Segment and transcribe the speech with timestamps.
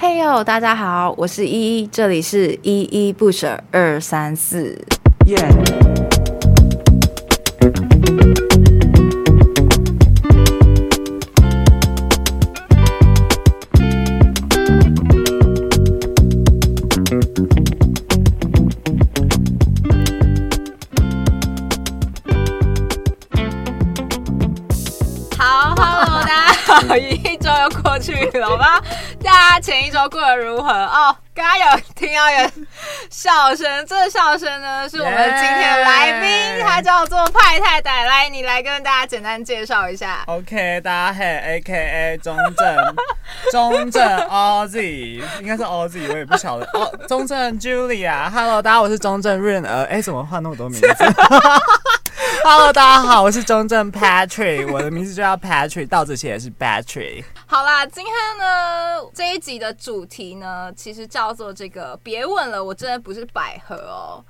[0.00, 4.80] 嘿呦，大家好，我是依依，这里是依依不舍二三四。
[5.26, 5.36] 耶
[29.98, 30.70] 周过得如何？
[30.70, 32.48] 哦，刚刚有听到有
[33.10, 38.04] 笑声，这个笑声呢是我们今天的来宾，他叫做派太太。
[38.04, 40.22] 来，你来跟大家简单介绍一下。
[40.26, 42.94] OK，大家好，AKA 中正，
[43.50, 46.66] 中正 Ozzy，应该是 OZ，我也不晓得。
[46.74, 49.82] 哦，中正 Julia，Hello，大家，我是中正润儿。
[49.86, 50.88] 哎，怎么换那么多名字？
[52.44, 57.24] Hello，大家好，我是中正 Patrick， 我的名字就叫 Patrick，倒着写也是 Patrick。
[57.46, 64.24] 好啦，今天呢这一集的主题呢，其实叫做这个，别问了，我真的不是百合哦.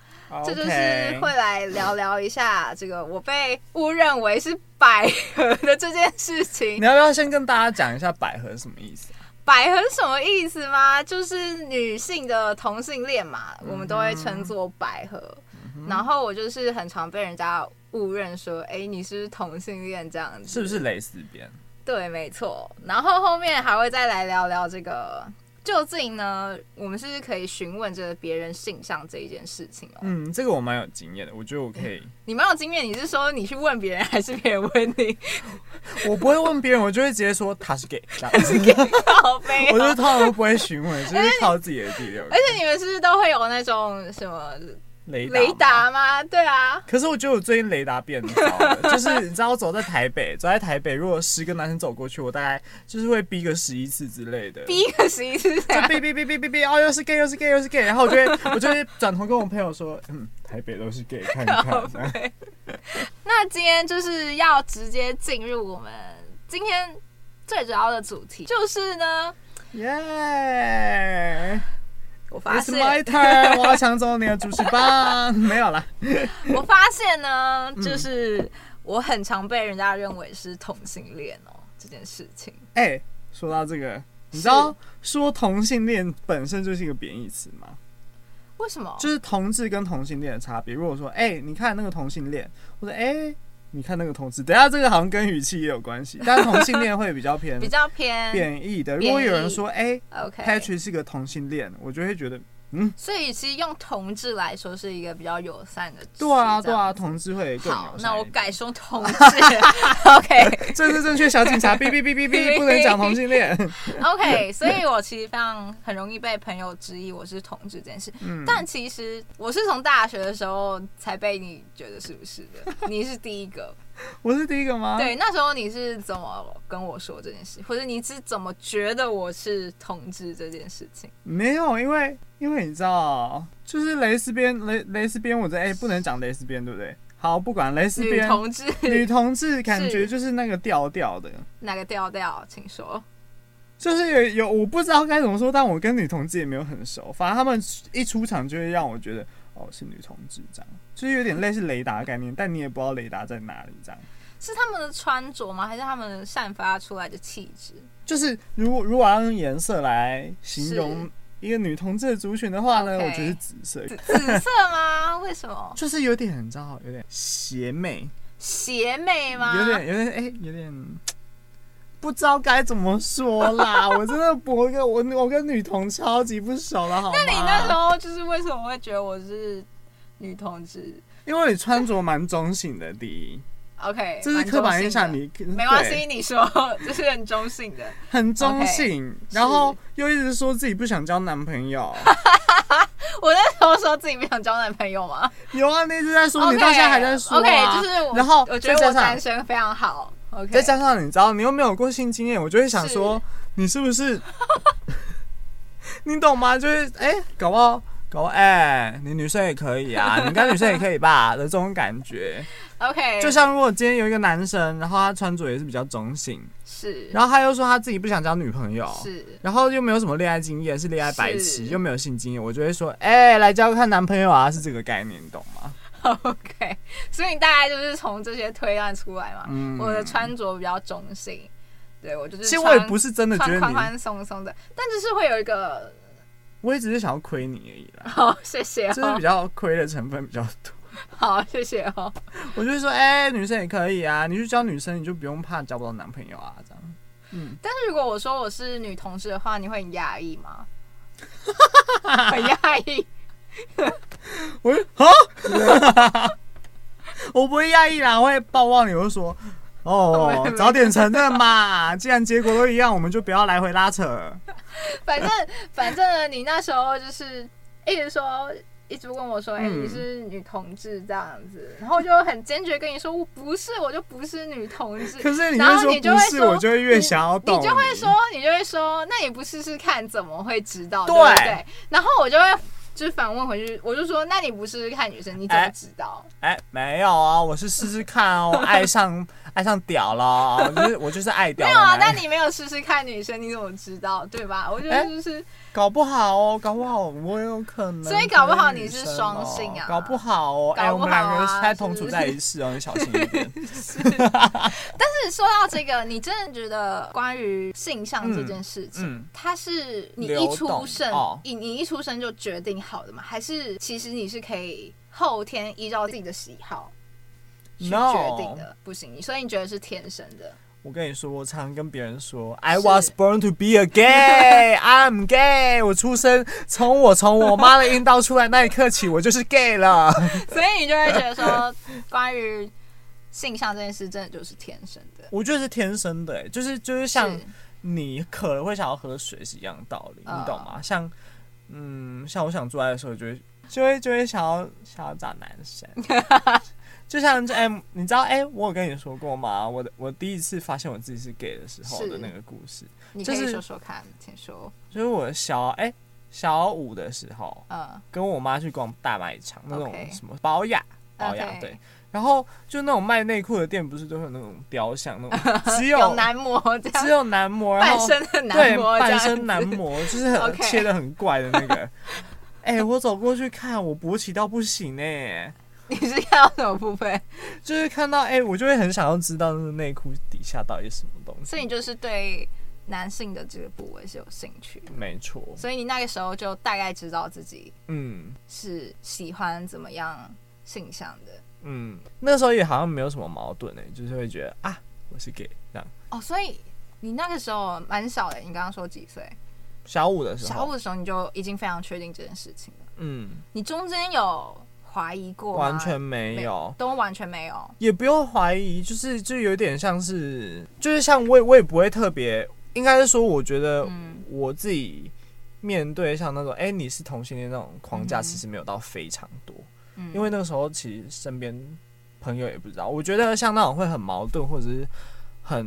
[0.44, 6.80] 这就是会来聊聊一下这个我被误认为是百合的这件事情。
[6.80, 9.08] 你要不要先跟大家讲一下百合什么意思？
[9.44, 11.02] 百合是什么意思吗？
[11.02, 15.18] 就是女性的同性恋嘛，我们都会称作百合。
[15.76, 20.48] 嗯、然后我就是很常被人家误认说，哎，你是不是同性恋这样子？
[20.48, 21.50] 是不是蕾丝边？
[21.84, 22.70] 对，没错。
[22.84, 25.26] 然后后面还会再来聊聊这个，
[25.64, 30.00] 究竟呢，我们是不是可以询问这个别人性向这一件事情哦？
[30.02, 32.02] 嗯，这个我蛮有经验的，我觉得我可以。
[32.26, 35.16] 你蛮有经验，你是说你去问别人，还是别人问你？
[36.06, 38.74] 我不会问别人，我就会直接说他是 gay，他是 gay，
[39.22, 39.70] 好悲。
[39.72, 42.32] 我就通常都不会询问，就是靠自己的第六感。
[42.32, 44.52] 而且你们是不是都会有那种什么？
[45.08, 46.22] 雷雷达吗？
[46.24, 46.80] 对啊。
[46.86, 54.62] 可是我觉得我最近雷达变糟了， 就是你知道，我走在台北，走在台北，如果十个男生走过去，我大概就是会逼个十一次之类的。
[54.66, 62.32] 逼个十一次，就逼逼逼逼逼逼，哦，又是 gay，又是 gay，又是 gay，然后我就会， 我就会转头跟我朋友说，嗯，台北都是 gay， 看一看。
[63.24, 65.90] 那今天就是要直接进入我们
[66.46, 66.94] 今天
[67.46, 69.34] 最主要的主题，就是呢，
[69.72, 71.60] 耶。
[72.30, 75.84] 我发现 It's my turn，我要抢走你的主持棒， 没有啦。
[76.54, 78.50] 我发现呢，就是
[78.82, 82.52] 我很常被人家认为是同性恋哦，这件事情。
[82.74, 83.02] 哎、欸，
[83.32, 87.68] 说到这个，你知道说同性恋本身就是一个贬义词吗？
[88.58, 88.96] 为什么？
[89.00, 90.74] 就是同志跟同性恋的差别。
[90.74, 92.50] 如果说，哎、欸，你看那个同性恋，
[92.80, 93.12] 或者哎。
[93.12, 93.36] 欸
[93.72, 98.96] 你看那个同志，等下这个好像跟语气也有关系， 但是同性恋会比较偏 比较偏贬义的。
[98.96, 100.00] 如果有人说，哎、
[100.36, 102.40] Patrick 是个同性恋，我就会觉得。
[102.72, 106.02] 嗯，所以其实用同志来说是一个比较友善的。
[106.18, 107.72] 对啊，对啊，同志会更。
[107.72, 109.14] 好，那我改说同志。
[110.04, 113.56] OK，这是正确，小警察，哔哔哔哔哔， 不能讲同性恋。
[114.02, 118.12] OK，所以我其实非常很容易被朋友质疑我是同志这件事。
[118.20, 122.72] 嗯，但其实我是从大学的时候才被你觉得是不是的？
[122.88, 123.74] 你是第一个。
[124.22, 124.98] 我是第一个吗？
[124.98, 131.10] 对，那时候你是怎么跟我说这件事，或者你是怎么觉得我是同志这件事情？
[131.22, 136.94] 没有，因为因为你知道，就是蕾丝边蕾蕾丝边，我在哎、欸，不能讲蕾丝边，对不对？
[137.16, 141.30] 好，不管蕾丝边，女同志，女同志 感觉就是那个调调的，
[141.60, 142.44] 哪个调调？
[142.48, 143.02] 请说。
[143.76, 147.60] 就是有有，我不知道该怎么说，但我跟女同志也没有很熟，反正他们
[147.92, 149.24] 一出场就会让我觉得。
[149.58, 154.00] 哦，是女同志这样，就是有点类似雷达概念，但你也不知道雷达在哪里这样。
[154.40, 155.66] 是他们的穿着吗？
[155.66, 157.74] 还是他们散发出来的气质？
[158.06, 161.10] 就是如果如果要用颜色来形容
[161.40, 163.86] 一个女同志的族群的话呢，我觉得是紫色。
[163.86, 165.18] 紫色吗？
[165.22, 165.72] 为什么？
[165.76, 168.08] 就是有点你知道，有点邪魅。
[168.38, 169.58] 邪魅吗？
[169.58, 170.72] 有点有点哎、欸，有点
[172.00, 173.88] 不知道该怎么说啦。
[173.96, 177.18] 我真的我跟我我跟女同超级不熟了，好吗？
[177.26, 179.64] 那你那时候就是为什么会觉得我是
[180.18, 181.00] 女同志？
[181.24, 183.40] 因为你穿着蛮中性的，第一。
[183.80, 186.50] OK，这是刻板印象，你没关系，你说
[186.84, 191.94] 这是很中性的，很中性，然后又一直说自己不想交男朋友。
[193.22, 195.30] 我那时候说自己不想交男朋友吗？
[195.52, 197.38] 有啊，那一直在说，你到现在还在说。
[197.38, 200.12] OK，就是我，然后我觉得我单身非常好。
[200.38, 203.20] OK，再加上你知道，你又没有过性经验，我就会想说，
[203.56, 204.20] 你是不是？
[206.04, 206.56] 你懂吗？
[206.56, 212.44] 就是哎，搞不好，搞不好，哎，你女生也可以啊，你跟女生也可以吧的这种感觉。
[212.78, 225.74] OK，就像如果今天有一个男生，然后他穿着也是比较中性，是，然后他又说他自己不想交女朋友，是，然后又没有什么恋爱经验，是恋爱白痴，又没有性经验，我就会说，哎、欸，来交个看男朋友啊，是这个概念，你懂吗
[226.22, 226.76] OK，
[227.10, 231.48] 所以你大概就是从这些推断出来嘛，嗯、我的穿着比较中性，
[232.00, 235.92] 对我就是，其实我也不是真的觉得宽宽松松的，但就是会有一个，
[236.60, 238.10] 我也只是想要亏你而已啦。
[238.10, 238.92] 好，谢谢、哦。
[238.92, 240.72] 就是比较亏的成分比较多。
[241.16, 242.12] 好，谢谢哦。
[242.54, 246.82] 我就是说，哎、欸，女生也可以啊，你去交女生，你就不用怕交不到男朋友啊，这样。
[247.30, 247.56] 嗯。
[247.62, 250.66] 但是如果我说我是女同事的话，你会很压抑吗？
[252.02, 253.06] 很讶异。
[254.62, 256.30] 我啊，
[257.32, 259.36] 我不会压抑啦，我会抱抱你，我就说，
[259.82, 264.32] 哦，早点承认嘛， 既然结果都一样，我们就不要来回拉扯。
[265.04, 265.30] 反正
[265.72, 267.48] 反正你那时候就是
[267.86, 268.50] 一直说，
[268.88, 275.18] 一直问我说，哎、欸，你是女同志这样子，然后我就很坚决跟你说，我不是，我就不是女同志。
[275.18, 281.06] 可是你然后你就会说，我就会越想要懂你，你就会说，你就会说，那你不试试看怎么会知道？
[281.06, 281.64] 对不对？
[281.88, 282.44] 然后我就会。
[282.98, 286.24] 就是反问回去，我就说，那你不试试看女生，你怎么知道？
[286.40, 289.24] 哎、欸欸，没有啊，我是试试看哦， 爱上
[289.54, 291.64] 爱上屌了， 就是我就是爱屌。
[291.64, 294.26] 没有啊，那你没有试试看女生，你怎么知道？
[294.26, 294.68] 对吧？
[294.68, 295.38] 我觉得就是。
[295.38, 295.44] 欸
[295.78, 299.86] 搞不好哦，搞不好我有可能，所以搞不好你是双性啊？
[299.86, 303.48] 搞不好哦，哎、啊欸，我们两个现在同处在一室哦，你小心一点。
[303.72, 313.22] 是，但是说到这个，你真的觉得关于性向这件事情，嗯嗯、它是你一出生，哦、你你一出生就决定好的吗？
[313.24, 316.90] 还是其实你是可以后天依照自己的喜好
[317.78, 318.76] 去决定的？No.
[318.82, 320.52] 不行，所以你觉得是天生的？
[320.82, 325.82] 我跟你说，我常常跟别人说，I was born to be a gay，I'm gay。
[325.84, 330.10] 我出生从我从我妈的阴道出来那一刻起，我就是 gay 了。
[330.48, 331.74] 所以你就会觉得说，
[332.08, 332.70] 关于
[333.30, 335.24] 性向这件事，真的就是天生的。
[335.30, 337.38] 我觉得是天生的、欸，就是就是像
[337.82, 340.80] 你渴了会想要喝水是一样的道理，你懂吗？
[340.80, 341.10] 像
[341.68, 345.86] 嗯，像我想做爱的时候，就会就会就会想要想要找男生。
[347.08, 349.66] 就像这哎、欸，你知道哎、欸，我有跟你说过吗？
[349.66, 352.84] 我的我第一次发现我自己是 gay 的时候的那个故事，
[353.14, 354.70] 你可以说说看，请说。
[354.90, 355.94] 就是我小哎、欸、
[356.30, 360.84] 小五的时候，嗯，跟我妈去逛大卖场，那种什么保雅
[361.16, 361.78] 保雅对，
[362.10, 371.74] 然后就那种卖内裤的店，不是都有那种雕像那种， 只有，有男模这样，只有男模，半身的男模，对，半身男模，就是很切的很怪的那个。
[372.62, 375.54] 哎、欸，我走过去看，我勃起到不行哎、欸。
[375.90, 377.20] 你是看到什么部分？
[377.62, 381.46] 就是看到哎、欸，我就会很想要知道那个内裤底下到底是什么东西。
[381.46, 382.46] 所以你就是对
[382.86, 384.82] 男性的这个部位是有兴趣？
[384.94, 385.42] 没错。
[385.56, 390.30] 所以你那个时候就大概知道自己嗯是喜欢怎么样
[390.64, 391.32] 性向的。
[391.62, 395.88] 嗯，那时候也好像没有什么矛盾哎、欸，就是会觉得啊，我是 gay 这样。
[396.10, 396.60] 哦，所以
[397.00, 399.26] 你那个时候蛮小的、欸，你刚刚说几岁？
[399.86, 400.50] 小五的时候。
[400.50, 402.86] 小五的时候你就已经非常确定这件事情了。
[402.98, 403.30] 嗯。
[403.52, 404.54] 你中间有？
[404.90, 405.52] 怀疑过？
[405.52, 413.86] 完全没有，都完全没有，也不用怀疑，就是就有点像是，就是像我也我也不会特别，应该是说，我觉得
[414.30, 415.10] 我自己
[415.60, 419.54] 面对像那种哎、欸，你是同性恋那种框架，其实没有到非常多，
[419.96, 421.54] 嗯，因为那个时候其实身边
[422.20, 424.88] 朋友也不知道，我觉得像那种会很矛盾或者是
[425.42, 425.66] 很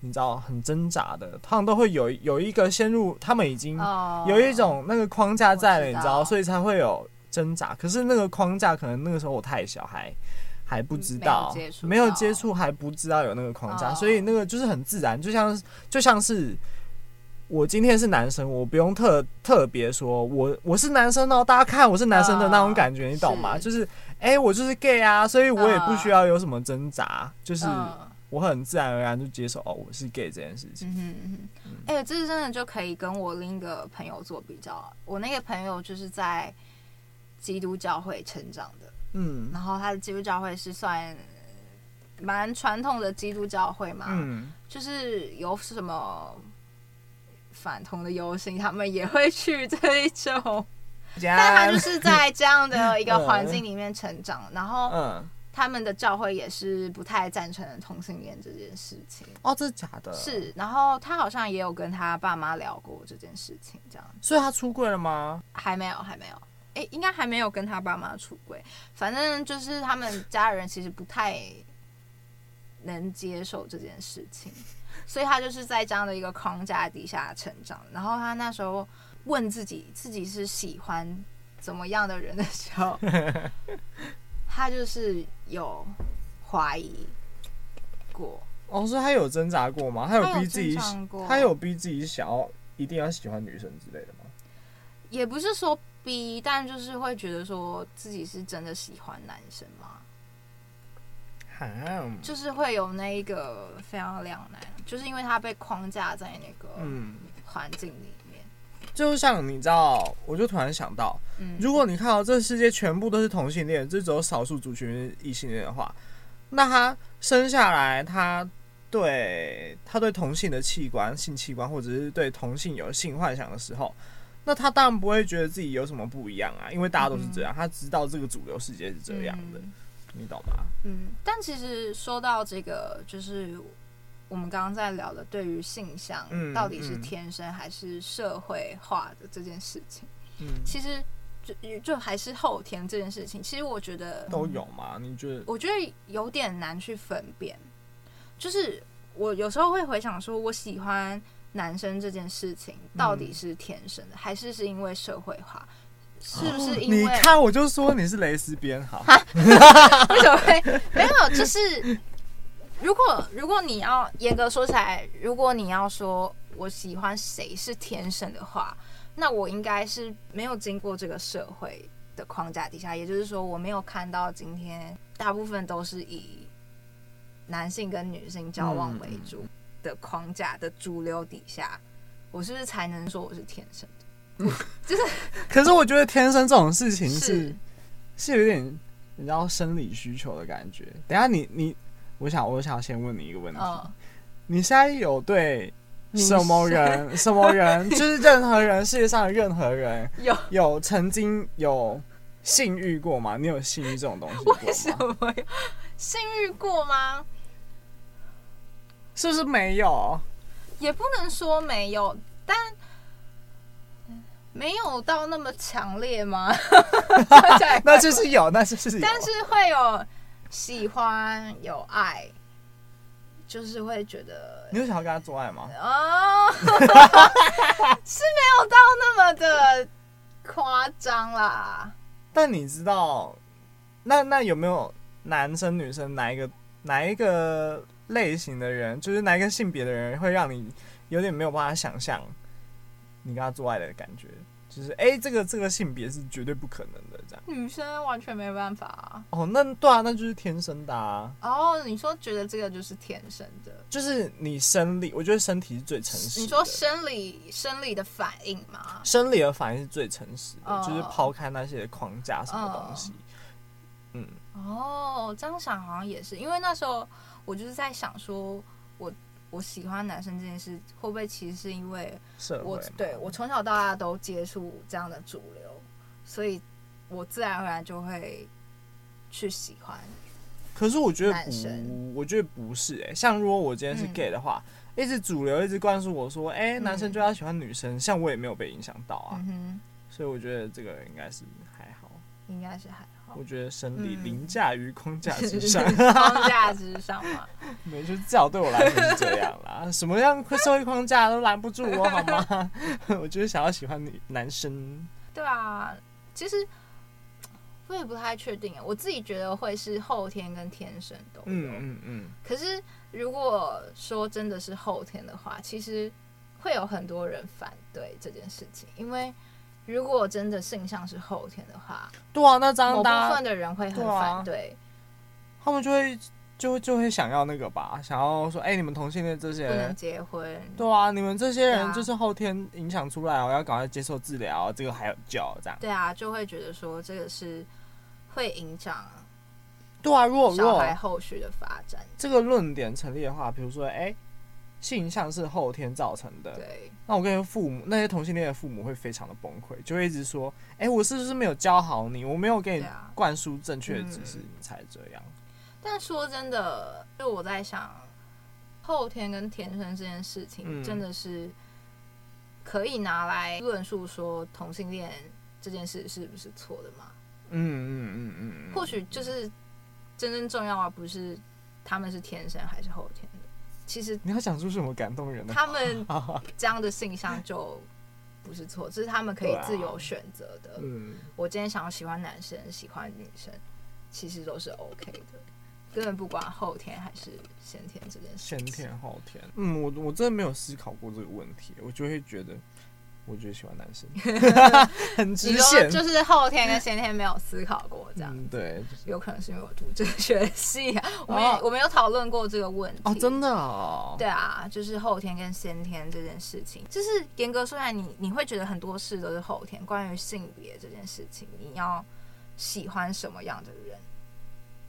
[0.00, 3.78] 你知道很挣扎的，他们都会有有一个陷入，他们已经
[4.26, 7.08] 有一种那个框架在了，你知道，所以才会有。
[7.30, 10.12] 挣扎，可是那个框架可能那个时候我太小，还
[10.64, 16.54] 还不知道，没有接触还不知道有那个框架，所以那个就是很自然，就像就像是
[17.48, 23.58] 我今天是男生，我不用特特别说我我是男生哦，大家看我是男生的那种感觉，你懂吗？
[23.58, 23.82] 就是
[24.20, 27.66] 哎、欸，我就是 gay 啊，所以我也不需要有什么挣扎，就是
[28.28, 30.86] 我很自然而然就接受哦，我是 gay 这件事情。
[30.90, 36.52] 嗯嗯嗯，哎，这真的就可以跟我另一个朋友做比较，我那个朋友就是在。
[37.40, 41.16] 基督教会成长的，嗯，然后他的基督教会是算
[42.20, 46.34] 蛮传统的基督教会嘛，嗯，就是有什么
[47.52, 50.66] 反同的游行，他们也会去这一种，
[51.22, 59.26] 但他就是在这样的一个环境里面成长，然后他们的教会也是不太赞成同性恋这件事情。
[59.42, 60.12] 哦，这是假的？
[60.12, 64.06] 是，然后他好像也有跟他爸妈聊过这件事情，这样。
[64.20, 65.42] 所以他出柜了吗？
[65.52, 66.42] 还没有，还没有。
[66.78, 68.62] 哎、欸，应该还没有跟他爸妈出轨，
[68.94, 71.42] 反正就是他们家人其实不太
[72.84, 74.52] 能接受这件事情，
[75.04, 77.84] 所以他就是在这样的一个框架底下成长。
[77.92, 78.86] 然后他那时候
[79.24, 81.24] 问自己，自己是喜欢
[81.58, 82.96] 怎么样的人的时候，
[84.48, 85.84] 他就是有
[86.48, 86.94] 怀疑
[88.12, 88.40] 过。
[88.68, 90.06] 哦，所以他有挣扎过吗？
[90.08, 94.30] 他有逼自己，他有，他有逼自己想要一定要喜欢女生之类的吗？
[95.10, 95.76] 也不是说。
[96.42, 100.00] 但就是会觉得说自己是真的喜欢男生吗？
[101.60, 106.68] 嗯、就是会有那一个非常两难，就是因为他被框架在那个
[107.44, 108.40] 环境里面。
[108.94, 115.92] 就像你知道，我就突然想到，嗯、如果你看到这世界全部都是同性恋，就只有少数族群异性恋的话，
[116.50, 118.48] 那他生下来，他
[118.88, 123.92] 对他对同性的器官、性器官，或者是对同性有性幻想的时候，
[124.48, 129.58] 那他当然不会觉得自己有什么不一样啊，因为大家都是这样，嗯、他知道这个主流世界是这样的。
[129.58, 129.72] 嗯
[130.14, 130.64] 你懂吗？
[130.84, 133.60] 嗯，但其实说到这个，就是
[134.26, 140.08] 我们刚刚在聊的，对于性向到底是天生还是社会化的这件事情，
[140.40, 141.00] 嗯，其实
[141.44, 144.96] 就就还是后天这件事情，其实我觉得都有嘛。
[144.98, 145.44] 你觉得？
[145.46, 147.56] 我觉得有点难去分辨。
[148.38, 148.82] 就是
[149.14, 151.20] 我有时候会回想说，我喜欢
[151.52, 155.66] 男生这件事情，到底是天生的，还是是因为社会化？
[156.20, 159.04] 是不是因为、哦、你看我就说你是蕾丝边好？
[159.34, 161.28] 为什么会没有？
[161.36, 161.60] 就是
[162.80, 168.76] 如果如果你要严格说起来，如果你要说我喜欢谁是天生的话，
[169.14, 176.46] 那我应该是没有经过这个社会的框架底下，也就是说我没有看到今天大部分都是以
[177.46, 179.46] 男性跟女性交往为主
[179.88, 181.80] 的框架的主流底下，
[182.30, 184.44] 我是不是才能说我是天生的？
[184.86, 185.02] 就是，
[185.48, 187.56] 可是我觉得天生这种事情是是，
[188.16, 188.78] 是有点
[189.16, 190.86] 你知道生理需求的感觉。
[191.06, 191.74] 等下你你，
[192.18, 193.90] 我想我想先问你一个问题：哦、
[194.46, 195.72] 你现在有对
[196.14, 202.00] 什么人什么人，就是 任何人世界上的任何人有有曾经有
[202.42, 203.38] 性欲过吗？
[203.38, 204.60] 你有性欲这种东西过吗？
[204.66, 205.34] 为什么
[205.96, 207.24] 性欲过吗？
[209.18, 210.20] 是不是没有？
[210.78, 212.56] 也不能说没有，但。
[214.52, 216.52] 没有到那么强烈吗？
[217.84, 219.00] 那就是有，那就是有。
[219.00, 220.04] 但是会有
[220.50, 222.28] 喜欢有爱，
[223.46, 224.68] 就是会觉得。
[224.72, 225.68] 你有想要跟他做爱吗？
[225.80, 226.50] 哦，
[228.04, 229.88] 是没有到那么的
[230.44, 231.92] 夸张啦。
[232.32, 233.32] 但你知道，
[234.02, 236.50] 那那有没有男生女生哪一个
[236.82, 240.70] 哪一个类型的人，就是哪一个性别的人，会让你
[241.08, 242.22] 有点没有办法想象？
[243.22, 244.28] 你跟他做爱的感觉，
[244.70, 247.42] 就是哎、欸，这个这个性别是绝对不可能的，这样。
[247.46, 249.24] 女生完全没办法啊。
[249.30, 251.30] 哦，那对啊，那就是天生的啊。
[251.42, 256.40] 哦，你说觉得这个就是天生的，就是你生理，我觉得身体是最诚实。
[256.40, 259.02] 你说生理生理的反应吗？
[259.04, 263.10] 生理的反应是最诚实的，哦、就是抛开那些框架什么东西。
[263.10, 263.14] 哦、
[264.14, 264.28] 嗯。
[264.54, 267.06] 哦，这样想好像也是，因为那时候
[267.48, 268.62] 我就是在想说，
[268.98, 269.10] 我。
[269.50, 272.12] 我喜欢男生这件事，会不会其实是因为
[272.62, 275.80] 我对我从小到大都接触这样的主流，
[276.22, 276.60] 所以
[277.08, 278.46] 我自然而然就会
[279.30, 279.98] 去喜欢。
[280.74, 283.14] 可是我觉得不，我觉得不是哎、欸。
[283.14, 284.62] 像如果我今天是 gay 的话，
[284.96, 289.42] 嗯、一直主流一直灌输我说，哎、欸，男生就要喜欢女生，嗯、像我也没有被影响到啊。
[289.48, 292.10] 嗯、所以我觉得这个应该是还好，
[292.48, 293.17] 应该是还好。
[293.36, 297.46] 我觉得生理凌驾于框架之上， 框架之上嘛，
[297.84, 299.90] 没就至少对我来说是这样啦。
[299.92, 302.70] 什么样社会框架都拦不住我，好吗？
[303.20, 305.06] 我就是想要喜欢女男生。
[305.34, 305.94] 对啊，
[306.34, 306.56] 其实
[307.86, 311.46] 我也不太确定，我自己觉得会是后天跟天生都有。
[311.46, 312.30] 嗯嗯嗯。
[312.42, 312.82] 可是
[313.12, 316.10] 如果说真的是后天的话，其实
[316.60, 319.32] 会有很多人反对这件事情，因为。
[319.92, 324.76] 如果真的性向是后天的话，对啊，那这样大部分的人会很反对，
[325.64, 326.18] 他们就会
[326.56, 337.64] 就就会想要那个吧，想要说，哎、欸，你们同性恋这些人不能结婚，对啊，你们这些人就是后天影响出来，我要赶快接受治疗，这个还有救这样，对啊，就会觉得说这个是
[338.34, 339.04] 会影响，
[340.02, 344.16] 对啊，如果小孩后续的发展，这个论点成立的话，比如说，哎、欸。
[344.80, 346.88] 性向是后天造成的，对。
[347.08, 352.22] 那我跟父母那些同性恋的父母会非常的崩溃，就会一直说：“哎、欸，我是不是没有教好你？
[352.22, 355.22] 我没有给你灌输正确的知识，你才这样。
[355.24, 355.32] 嗯”
[355.82, 357.90] 但说真的，就我在想，
[358.82, 361.50] 后天跟天生这件事情，真的是
[362.62, 365.10] 可以拿来论述说同性恋
[365.62, 367.06] 这件事是不是错的吗？
[367.50, 369.50] 嗯嗯嗯嗯或许就是
[370.18, 371.38] 真正重要而不是
[371.82, 373.37] 他们是天生还是后天的。
[373.88, 375.54] 其实你要讲出什么感动人的？
[375.54, 376.06] 他们
[376.58, 377.80] 这样的性向就
[378.44, 380.74] 不是错，这是他们可以自由选择的。
[380.74, 383.52] 啊、嗯，我今天想要喜欢男生，喜欢女生，
[384.10, 385.40] 其实都是 OK 的，
[385.94, 387.30] 根本不管后天还是
[387.64, 388.38] 先天这件事。
[388.38, 392.54] 先天后天，嗯，我我真的没有思考过这个问题，我就会觉得
[393.28, 394.08] 我就喜欢男生，
[395.16, 398.48] 很直线，就是后天跟先天没有思考过这样、嗯。
[398.48, 403.02] 对，有可能是因为我读哲学系、啊， 我们、哦、我们有讨论过这个问题。
[403.04, 404.16] 哦，真的哦。
[404.18, 409.84] 对啊，就是后天跟先天这件事情，就是严格说来，你你会觉得很多事都是后天。
[409.84, 412.04] 关于性别这件事情，你要
[412.56, 413.98] 喜欢什么样的人？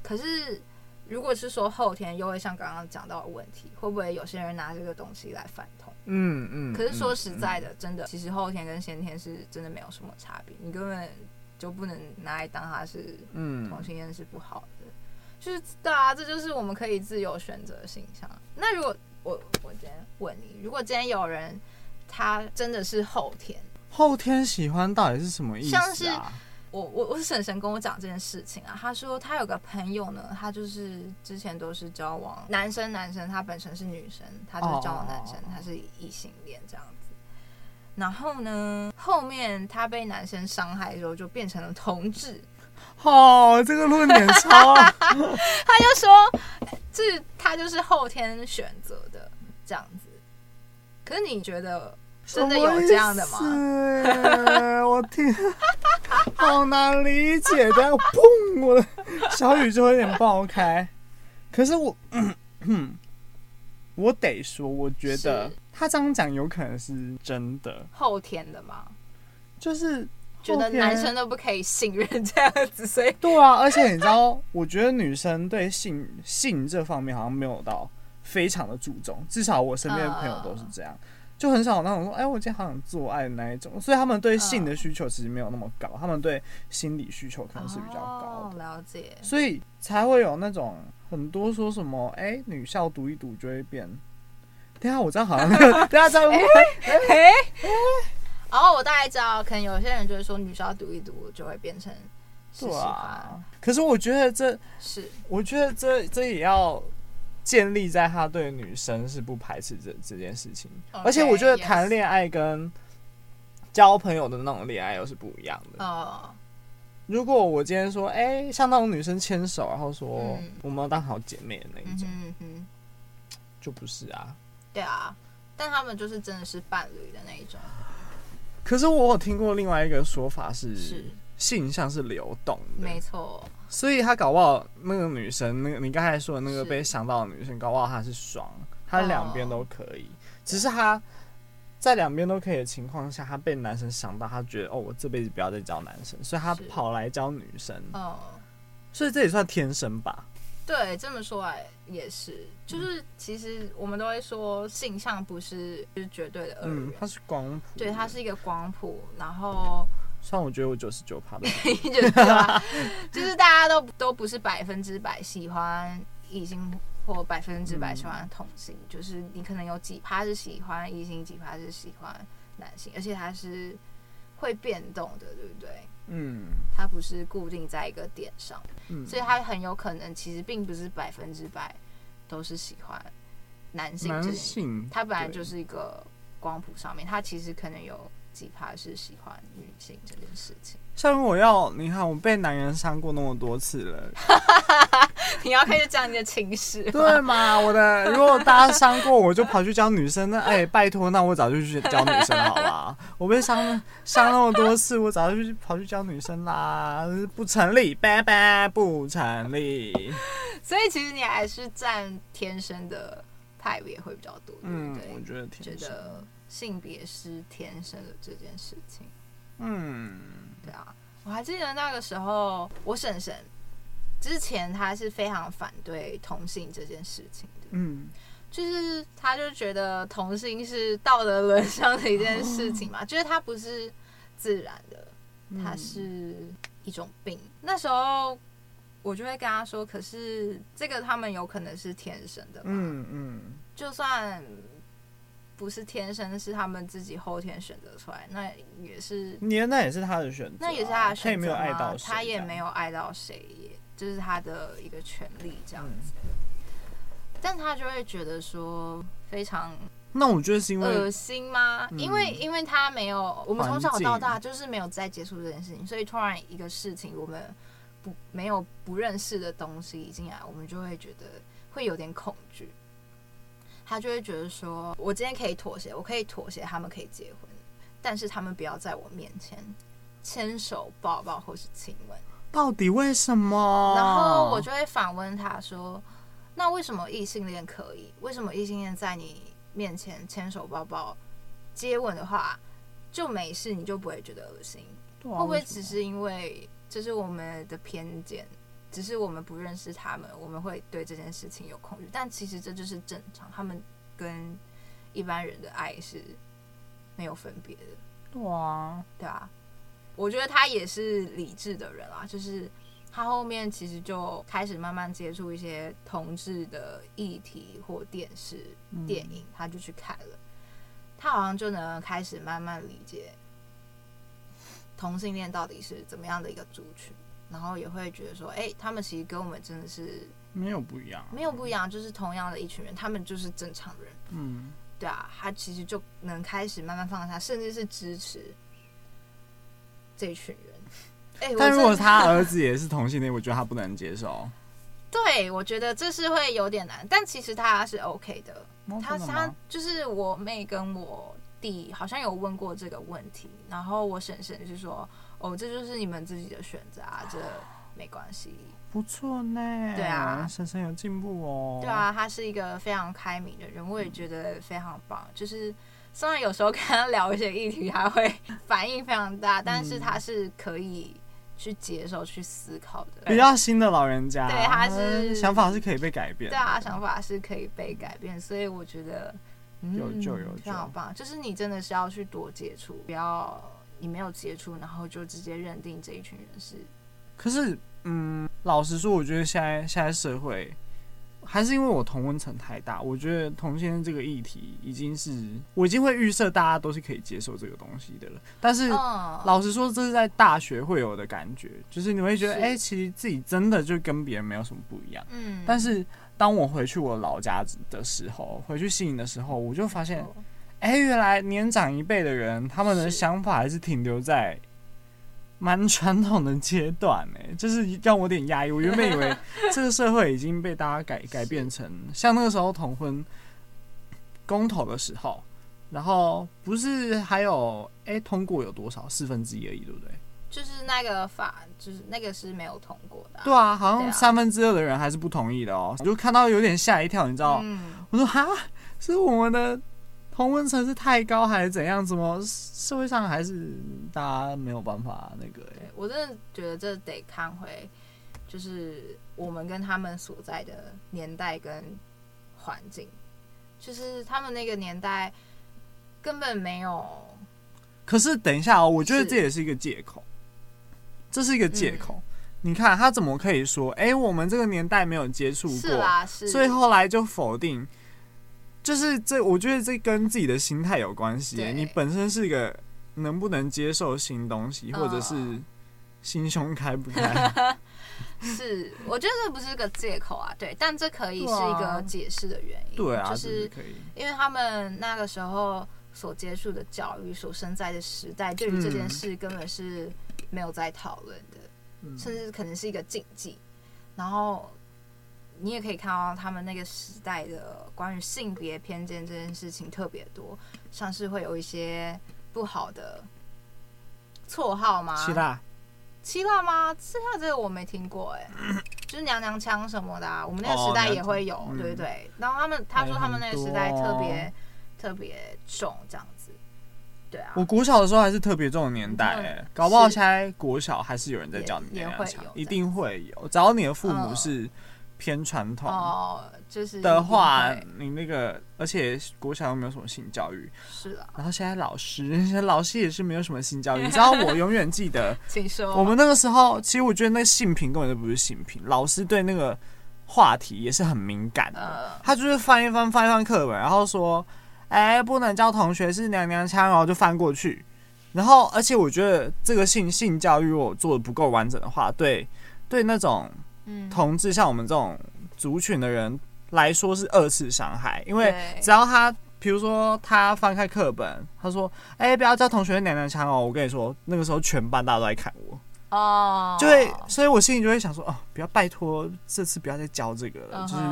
[0.02, 0.62] 可是。
[1.08, 5.89] 如果是说后天，又会像刚刚讲到的问题，会不会有些人拿这个东西来反同？
[6.06, 6.74] 嗯嗯。
[6.74, 11.10] 可是说实在的，嗯、真的，其实后天跟先天是真的没有什么差别，你根本
[11.58, 14.86] 就不能拿来当他是嗯同性恋是不好的。
[14.86, 14.92] 嗯、
[15.40, 18.30] 就是对啊，这就是我们可以自由选择的形象。
[18.56, 19.32] 那如果我
[19.64, 21.60] 我今天问你，如果今天有人
[22.08, 25.82] 他真的是后天，后天喜欢到底是什么意思啊？
[25.82, 26.06] 像是
[26.72, 37.14] 我我我是婶婶跟我讲这件事情啊，她说她有个朋友呢，她就是之前都是交往男生男生，他本身是女生，她就是交往男生，他是异性恋这样子。
[37.96, 42.40] 然后呢，后面她被男生伤害的时候，就变成了同志。
[43.02, 46.32] 哦，这个论点超， 他就说
[46.94, 49.32] 这他就是后天选择的
[49.66, 50.08] 这样子。
[51.04, 51.98] 可是你觉得？
[52.32, 53.40] 真的有这样的吗？
[54.88, 55.34] 我听，
[56.36, 58.62] 好难理解的，砰！
[58.66, 58.86] 我的
[59.32, 60.88] 小宇宙有点爆开。
[61.52, 62.96] 可是我，嗯，
[63.96, 66.94] 我得说，我觉得他这样讲有可能是
[67.24, 67.86] 真的。
[67.92, 68.84] 后天的吗？
[69.60, 70.08] 就是
[70.44, 73.56] 觉得男生都不可以信任这样子，所以对啊。
[73.56, 77.90] 而且你知道， 我觉得女生对性性这方面好像没有到
[78.24, 80.96] 非常的注重，至少我身边的朋友都是这样。
[81.40, 88.58] 就很少那种说，哎，我今天好想做爱的那一种，所以他们对性的需求其实没有那么高，他们对心理需求可能是比较高的。
[88.58, 89.18] 哦，了解。
[89.22, 90.76] 所以才会有那种
[91.10, 93.90] 很多说什么，哎，女校读一读就会变。
[94.82, 96.38] 等下我这样好像那个， 等下再问。
[96.38, 97.32] 哎，
[98.52, 101.94] 然后我大概知道，可能有些人就是说女校读一读就会变成
[102.52, 102.68] 是。
[102.68, 106.84] 啊，可是我觉得这是，我觉得这这也要。
[107.44, 112.72] 建立在他对女生是不排斥这这件事情，okay, 而且我觉得谈恋爱跟
[113.74, 115.84] 交朋友的那种恋爱又是不一样的。
[115.84, 116.30] 哦，
[117.08, 122.68] 如果我今天说，哎、欸，像那种女生牵手，然后说我们要当好姐妹的那一种，嗯哼，
[123.60, 124.36] 就不是啊。
[124.72, 125.16] 对啊，
[125.58, 127.60] 但他们就是真的是伴侣的那一种。
[128.64, 131.06] 可是我有听过另外一个说法是，是
[131.38, 133.44] 性向是流动的，没错。
[133.72, 138.52] 所以他搞不好那个女生，那个你刚才说的那个被伤到的女生，搞不好她是双，
[138.88, 140.10] 她两边都可以，
[140.44, 141.00] 只是她
[141.80, 147.80] 在两边都可以的情况下，她被男生想到，她觉得哦，我这辈子不要再交男生，所以她跑来交女生。
[147.94, 148.18] 哦，
[148.92, 150.26] 所以这也算天生吧？
[150.66, 159.88] 对，这么说来也是，就是其实我们都会说性向不是就是绝对的二元，嗯，它是光谱，对，它是一个光谱，然后。
[159.88, 159.99] 虽
[160.32, 161.48] 然我觉得我九十九趴的，
[163.12, 172.14] 就是大家都都不是百分之百喜欢异性或百分之百喜欢同性，嗯，就是你可能有几趴是喜欢异性，几趴是喜欢
[172.58, 173.76] 男性，而且它是
[174.36, 175.70] 会变动的，对不对？
[176.08, 181.74] 嗯，它不是固定在一个点上，嗯，所以它很有可能其实并不是百分之百
[182.28, 183.04] 都是喜欢
[183.72, 186.06] 男性，男性，它本来就是一个
[186.40, 188.12] 光谱上面，它其实可能有。
[188.40, 194.04] 奇葩是喜欢女性这件事情，像我要你看，我被男人伤过那么多次了，
[195.44, 197.60] 你要开始讲你的情史，对嘛？
[197.60, 202.98] 我的，如果大家伤过，我就跑去教女生，那哎、欸，拜托，那我早就去教女生了，好吧？
[203.18, 203.58] 我被伤
[204.06, 210.14] 伤那么多次，我早就去跑去教女生啦，不成立，拜拜，不成立。
[210.64, 213.22] 所以其实你还是占天生的
[213.60, 216.24] 派别会比较多，嗯，对，我觉得。
[216.50, 219.06] 性别是天生的这件事情，
[219.60, 220.20] 嗯，
[220.64, 223.36] 对啊，我还记得那个时候，我婶婶
[224.20, 228.10] 之前她是非常反对同性这件事情的，嗯，
[228.50, 233.94] 就是她就觉得同性是道德沦丧的一件事情嘛，就是它不是
[234.36, 235.08] 自然的，
[235.64, 236.36] 它是
[236.84, 237.38] 一种病。
[237.38, 237.50] 嗯。
[237.62, 238.36] 那时候
[239.02, 243.42] 我就会跟他说，可是这个他们有可能是天生的，嗯嗯，
[243.76, 244.44] 就算。
[245.60, 248.50] 不是天生，是他们自己后天选择出来，那
[248.82, 251.30] 也是你，那也是他的选择，那也是他的选择。
[251.30, 256.14] 他也没有爱到谁，他也没有爱到谁，也就是他的一个权利这样子。
[256.24, 256.30] 嗯、
[257.42, 259.76] 但他就会觉得说非常，
[260.14, 261.90] 那我觉得是因为恶心吗？
[261.98, 267.54] 因为因为他没有，我们从小到大就是没有再接触这件事情，所以突然一个事情，我们
[268.10, 271.26] 不没有不认识的东西一进来，我们就会觉得
[271.74, 272.72] 会有点恐惧。
[273.86, 277.50] 他就会觉得说，我今天可以妥协，我可以妥协，他们可以结婚，
[278.02, 279.58] 但是他们不要在我面前
[280.22, 282.18] 牵手、抱抱或是亲吻。
[282.52, 283.94] 到底为什么？
[283.96, 286.02] 然后我就会反问他说
[286.56, 288.14] ：“那为什么异性恋可以？
[288.22, 289.42] 为什么异性恋在你
[289.74, 291.16] 面前牵手、抱抱、
[291.74, 292.60] 接吻的话
[293.12, 294.86] 就没事，你就不会觉得恶心？
[295.24, 298.48] 会不会只是因为这是我们的偏见？
[298.92, 302.10] 只是我们不认识他们，我们会对这件事情有恐惧？
[302.12, 303.82] 但其实这就是正常，他们
[304.18, 304.58] 跟
[305.14, 306.24] 一般人的爱是
[307.16, 308.40] 没有分别的。
[308.40, 309.50] 哇，对啊。”
[310.16, 312.70] 我觉得他也是理智的人啊，就是
[313.10, 318.66] 他后面其实就开始慢慢接触一些同志的议题或电视、
[319.08, 320.38] 电影，他就去看了，
[321.18, 323.32] 他好像就能开始慢慢理解
[325.00, 327.14] 同性恋到底是怎么样的一个族群，
[327.50, 334.12] 然后也会觉得说，哎，他们其实跟我们真的是没有不一样，没有不一样，就是同样的一群人，他们就是正常人。
[334.32, 338.54] 嗯，对啊，他其实就能开始慢慢放下，甚至是支持。
[340.18, 344.50] 这一群人，欸、 但如果他儿子也是同性恋，我觉得他不能接受。
[345.10, 348.66] 对，我觉得这是会有点难，但其实他是 OK 的。
[348.88, 355.08] 哦、他他就是我妹跟我弟好像有问过这个问题，然后我婶婶就说
[355.40, 357.38] ：“哦，这就是你们自己的选择啊，这
[357.96, 358.56] 没关系。”
[358.92, 361.80] 不错呢，对啊，婶婶有进步哦。
[361.82, 365.74] 对啊，他是一个非常开明的人，我也觉得非常棒，就是。
[366.12, 368.34] 虽然有时候跟他聊一些议题，他会
[368.66, 371.16] 反应非常大，但是他是可以
[371.56, 373.22] 去接受、去思考的。
[373.28, 376.50] 比较新的老人家，对，他是想法是可以被改变。
[376.50, 379.40] 对啊，想法是可以被改变，所以我觉得、嗯、
[379.82, 381.14] 有就有，挺好棒。
[381.14, 383.62] 就是你真的是要去多接触，不要
[384.00, 386.76] 你没有接触，然后就直接认定这一群人是。
[387.38, 390.74] 可是，嗯，老实说，我觉得现在现在社会。
[391.42, 395.34] 还是因为我同温层太大，我觉得同性恋这个议题已经是
[395.74, 398.42] 我已经会预设大家都是可以接受这个东西的了。
[398.60, 405.26] 但是老实说，这是在大学会有的感觉，就是你会觉得，哎、欸，其实自己真的就跟别人没有什么不一样。
[405.32, 405.64] 嗯。
[405.66, 406.06] 但是
[406.40, 410.26] 当我回去我老家的时候，回去新营的时候，我就发现，
[410.80, 414.58] 哎、欸，原来年长一辈的人，他们的想法还是停留在。
[415.62, 418.72] 蛮传统的阶段呢， 就是让我有点压抑。
[418.72, 419.36] 我原本以为
[419.74, 423.26] 这个社会已经被大家改改变成像那个时候同婚
[424.46, 425.44] 公投的时候，
[425.92, 430.10] 然后不是还有哎、欸、通过有多少四分之一而已，对不对？
[430.50, 433.44] 就是那个法，就是那个是没有通过的、啊。
[433.44, 435.96] 对啊，好像三分之二的人还是不同意的哦。
[436.00, 437.60] 我就看到有点吓一跳，你知道？
[437.64, 438.46] 嗯、我说哈，
[439.00, 439.80] 是我们的。
[440.32, 442.06] 同温层是太高还是怎样？
[442.06, 443.74] 怎么社会上还是
[444.14, 445.74] 大家没有办法那个、欸？
[445.74, 447.90] 对，我真的觉得这得看回，
[448.48, 451.84] 就是我们跟他们所在的年代跟
[452.56, 453.10] 环境，
[453.82, 455.30] 就是他们那个年代
[456.22, 457.06] 根本没有。
[458.06, 460.24] 可是等一下哦，我觉得这也是一个借口，
[461.32, 462.16] 这是一个借口。
[462.16, 462.24] 嗯、
[462.62, 463.92] 你看他怎么可以说？
[463.92, 467.88] 哎、欸，我们这个年代没有接触过，是啊，是，所以后来就否定。
[468.82, 471.62] 就是这，我觉得这跟自己的心态有关系。
[471.74, 472.76] 你本身是一个
[473.16, 475.60] 能不能接受新东西，或者是
[476.22, 477.78] 心胸开不开？
[478.42, 480.56] 是，我觉得这不是个借口啊。
[480.58, 482.96] 对，但这可以是一个解释的原因。
[482.96, 483.70] 对啊，就是
[484.16, 490.10] 因为他们那个时候所接触的教育，所生在的时代，对于这件事根本是
[490.50, 493.58] 没有在讨论的，甚至可能是一个禁忌。
[494.16, 494.70] 然后。
[495.62, 500.58] 你也可以看到他们那个时代的关于性别偏见这件事情特别多，
[500.90, 502.18] 像是会有一些
[502.54, 503.22] 不好的
[504.48, 505.18] 绰号吗？
[505.26, 505.60] 七辣，
[506.24, 506.96] 七辣吗？
[506.96, 512.32] 七辣这个我没听过哎、欸，就是娘娘腔什么的啊，我们那个时代也会有，哦、对不对？
[512.38, 514.54] 然后他们他说他们那个时代特别
[514.98, 516.39] 特别重这样子，
[517.30, 517.52] 对啊。
[517.56, 524.62] 我国小的时候还是特别重的年代哎、欸，搞不好现在国小还是有人在教你娘娘腔，一定会有，只要你的父母是。
[524.64, 524.70] 嗯
[525.20, 531.28] 偏传统哦，就是的话，你那个，而且国小又没有什么性教育，是啊。
[531.36, 534.04] 然后现在老师，现在老师也是没有什么性教育。
[534.04, 535.94] 你知道，我永远记得，请说。
[535.98, 539.78] 我们那个时候，其实我觉得那性平根本就不是性平，老师对那个
[540.26, 542.18] 话题也是很敏感的。
[542.24, 544.48] 他就是翻一翻，翻一翻课本，然后说
[544.90, 547.84] ：“哎，不能叫同学是娘娘腔。”然后就翻过去。
[548.34, 552.48] 然后，而且我觉得这个性性教育如果做的不够完整的话，对
[552.88, 553.50] 对那种。
[554.08, 555.18] 同志像我们这种
[555.58, 565.80] 族群的人来说是二次伤害，因为只要他，比如说他翻开课本，他说：“哎、欸，不要叫同学娘娘腔哦。”我跟你说，那个时候全班大家都在看我
[566.16, 571.04] 哦，就会，所以我心里就会想说：“哦，不要拜托，这次不要再教这个了。”就是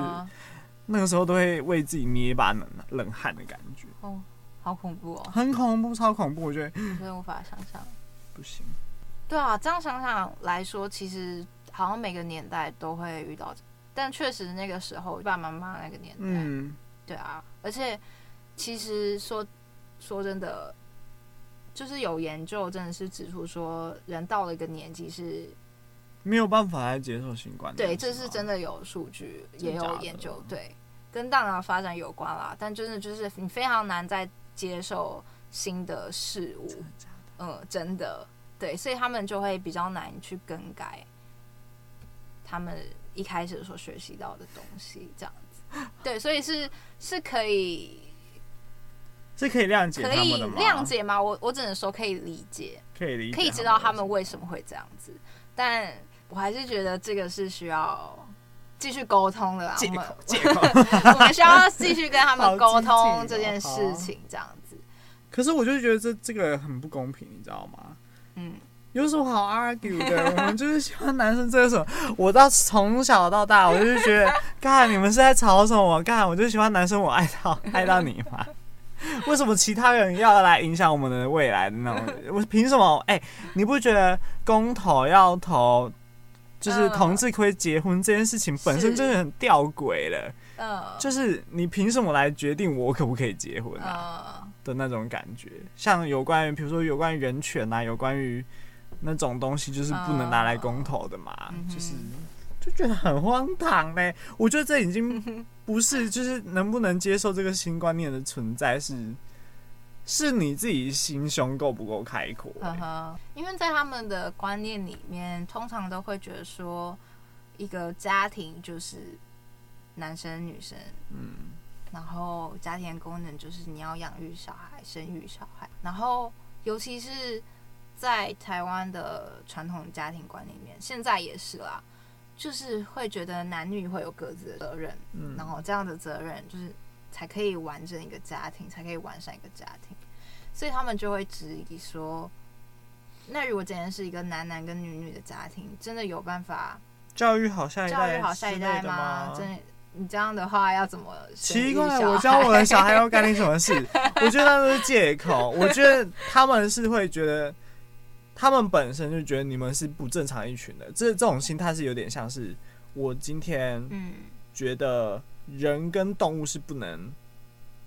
[0.88, 3.88] 那个时候都会为自己捏一把冷冷汗的感觉。
[4.02, 4.20] 哦，
[4.64, 7.86] 好恐怖哦，很恐怖，超恐怖，我觉得真的无法想象，
[8.34, 8.66] 不行。
[9.28, 13.54] 对啊，这样想想来说，其实好像每个年代都会遇到，
[13.94, 16.74] 但确实那个时候爸爸妈妈那个年代，嗯，
[17.06, 18.00] 对啊，而且
[18.56, 19.46] 其实说
[20.00, 20.74] 说真的，
[21.74, 25.50] 就是有研究真的是指出说，人到了一个年纪是
[26.28, 30.76] 没有办法来接受新观念，对，这是真的有数据也有研究，对，
[31.12, 36.84] 跟大脑发展有关啦，但真的就是你非常难再接受新的事物？
[37.40, 38.28] 嗯，真的。
[38.60, 41.06] 对，所以他们就会比较难去更改
[42.44, 42.76] 他们
[43.14, 45.88] 一开始所学习到的东西，这样子。
[46.04, 46.68] 对，所以是
[47.00, 48.02] 是可以
[49.36, 51.22] 是可以谅解，可以谅解吗？
[51.22, 55.14] 我我只能说可以理解，可以理解，可以知道他们为什么会这样子。
[55.56, 55.94] 但
[56.30, 58.18] 我还是觉得这个是需要
[58.80, 59.66] 继续沟通的。
[59.66, 59.76] 啦。
[59.80, 60.06] 我们，
[61.14, 64.78] 我们需要继续跟他们沟通这件事情，这样子。
[65.32, 67.96] 可是我就觉得这这个很不公平，你知道吗？
[68.36, 68.54] 嗯，
[68.94, 70.32] 有什么好 argue 的？
[70.38, 71.86] 我们就是喜欢男生这个什么？
[72.18, 76.02] 我到从小到大，我就是觉得，干你们是在吵什么？
[76.04, 78.46] 干我就喜欢男生，我爱到爱到你吗？
[79.28, 82.04] 为什么其他人要来影响我们的未来的那种？
[82.32, 82.98] 我凭什么？
[83.06, 85.92] 哎、欸，你不觉得公投要投，
[86.68, 90.34] 就是同志可以结婚这件事情本身真的很吊诡了？
[90.58, 94.46] 嗯，就是你凭什么来决定我可不可以结婚啊？
[94.64, 98.44] 的那种感觉，像有关于，比如说有关于人权啊，有关于
[99.00, 101.94] 那种东西，就是不能拿来公投的嘛，哦、就是
[102.60, 104.14] 就觉得很荒唐嘞。
[104.36, 108.94] 我觉得这已经不是，就是能不能接受这个新观念的存在是，
[110.08, 112.52] 是是你自己心胸够不够开阔。
[113.36, 116.98] 因为在他们的观念里面，通常都会觉得说，
[117.58, 119.20] 一个家庭就是
[119.94, 120.76] 男生女生，
[121.12, 121.52] 嗯。
[121.90, 126.32] 然后家庭功能就是你要养育小孩、生育小孩，然后
[126.66, 127.42] 尤其是
[127.96, 131.82] 在台湾的传统家庭观里面，现在也是啦，
[132.36, 136.74] 就是会觉得男女会有各自的责任，嗯，然后这样的责任就是
[137.18, 139.98] 才可以完整一个家庭，才可以完善一个家庭，
[140.54, 142.30] 所以他们就会质疑说，
[143.28, 146.80] 那如果今天是一个男男跟女女的家庭，真的有办法
[147.16, 149.34] 教育好下一代，教育好下一代吗？
[149.36, 149.58] 真的。
[150.00, 151.12] 你这样的话要怎么？
[151.34, 153.74] 奇怪，我教我的小孩要干你什么事？
[154.22, 155.50] 我觉得那都是借口。
[155.50, 157.52] 我觉得他们是会觉得，
[158.36, 160.86] 他们本身就觉得你们是不正常一群的。
[160.92, 162.56] 这这种心态是有点像是
[162.94, 164.14] 我今天嗯
[164.54, 167.12] 觉得人跟动物是不能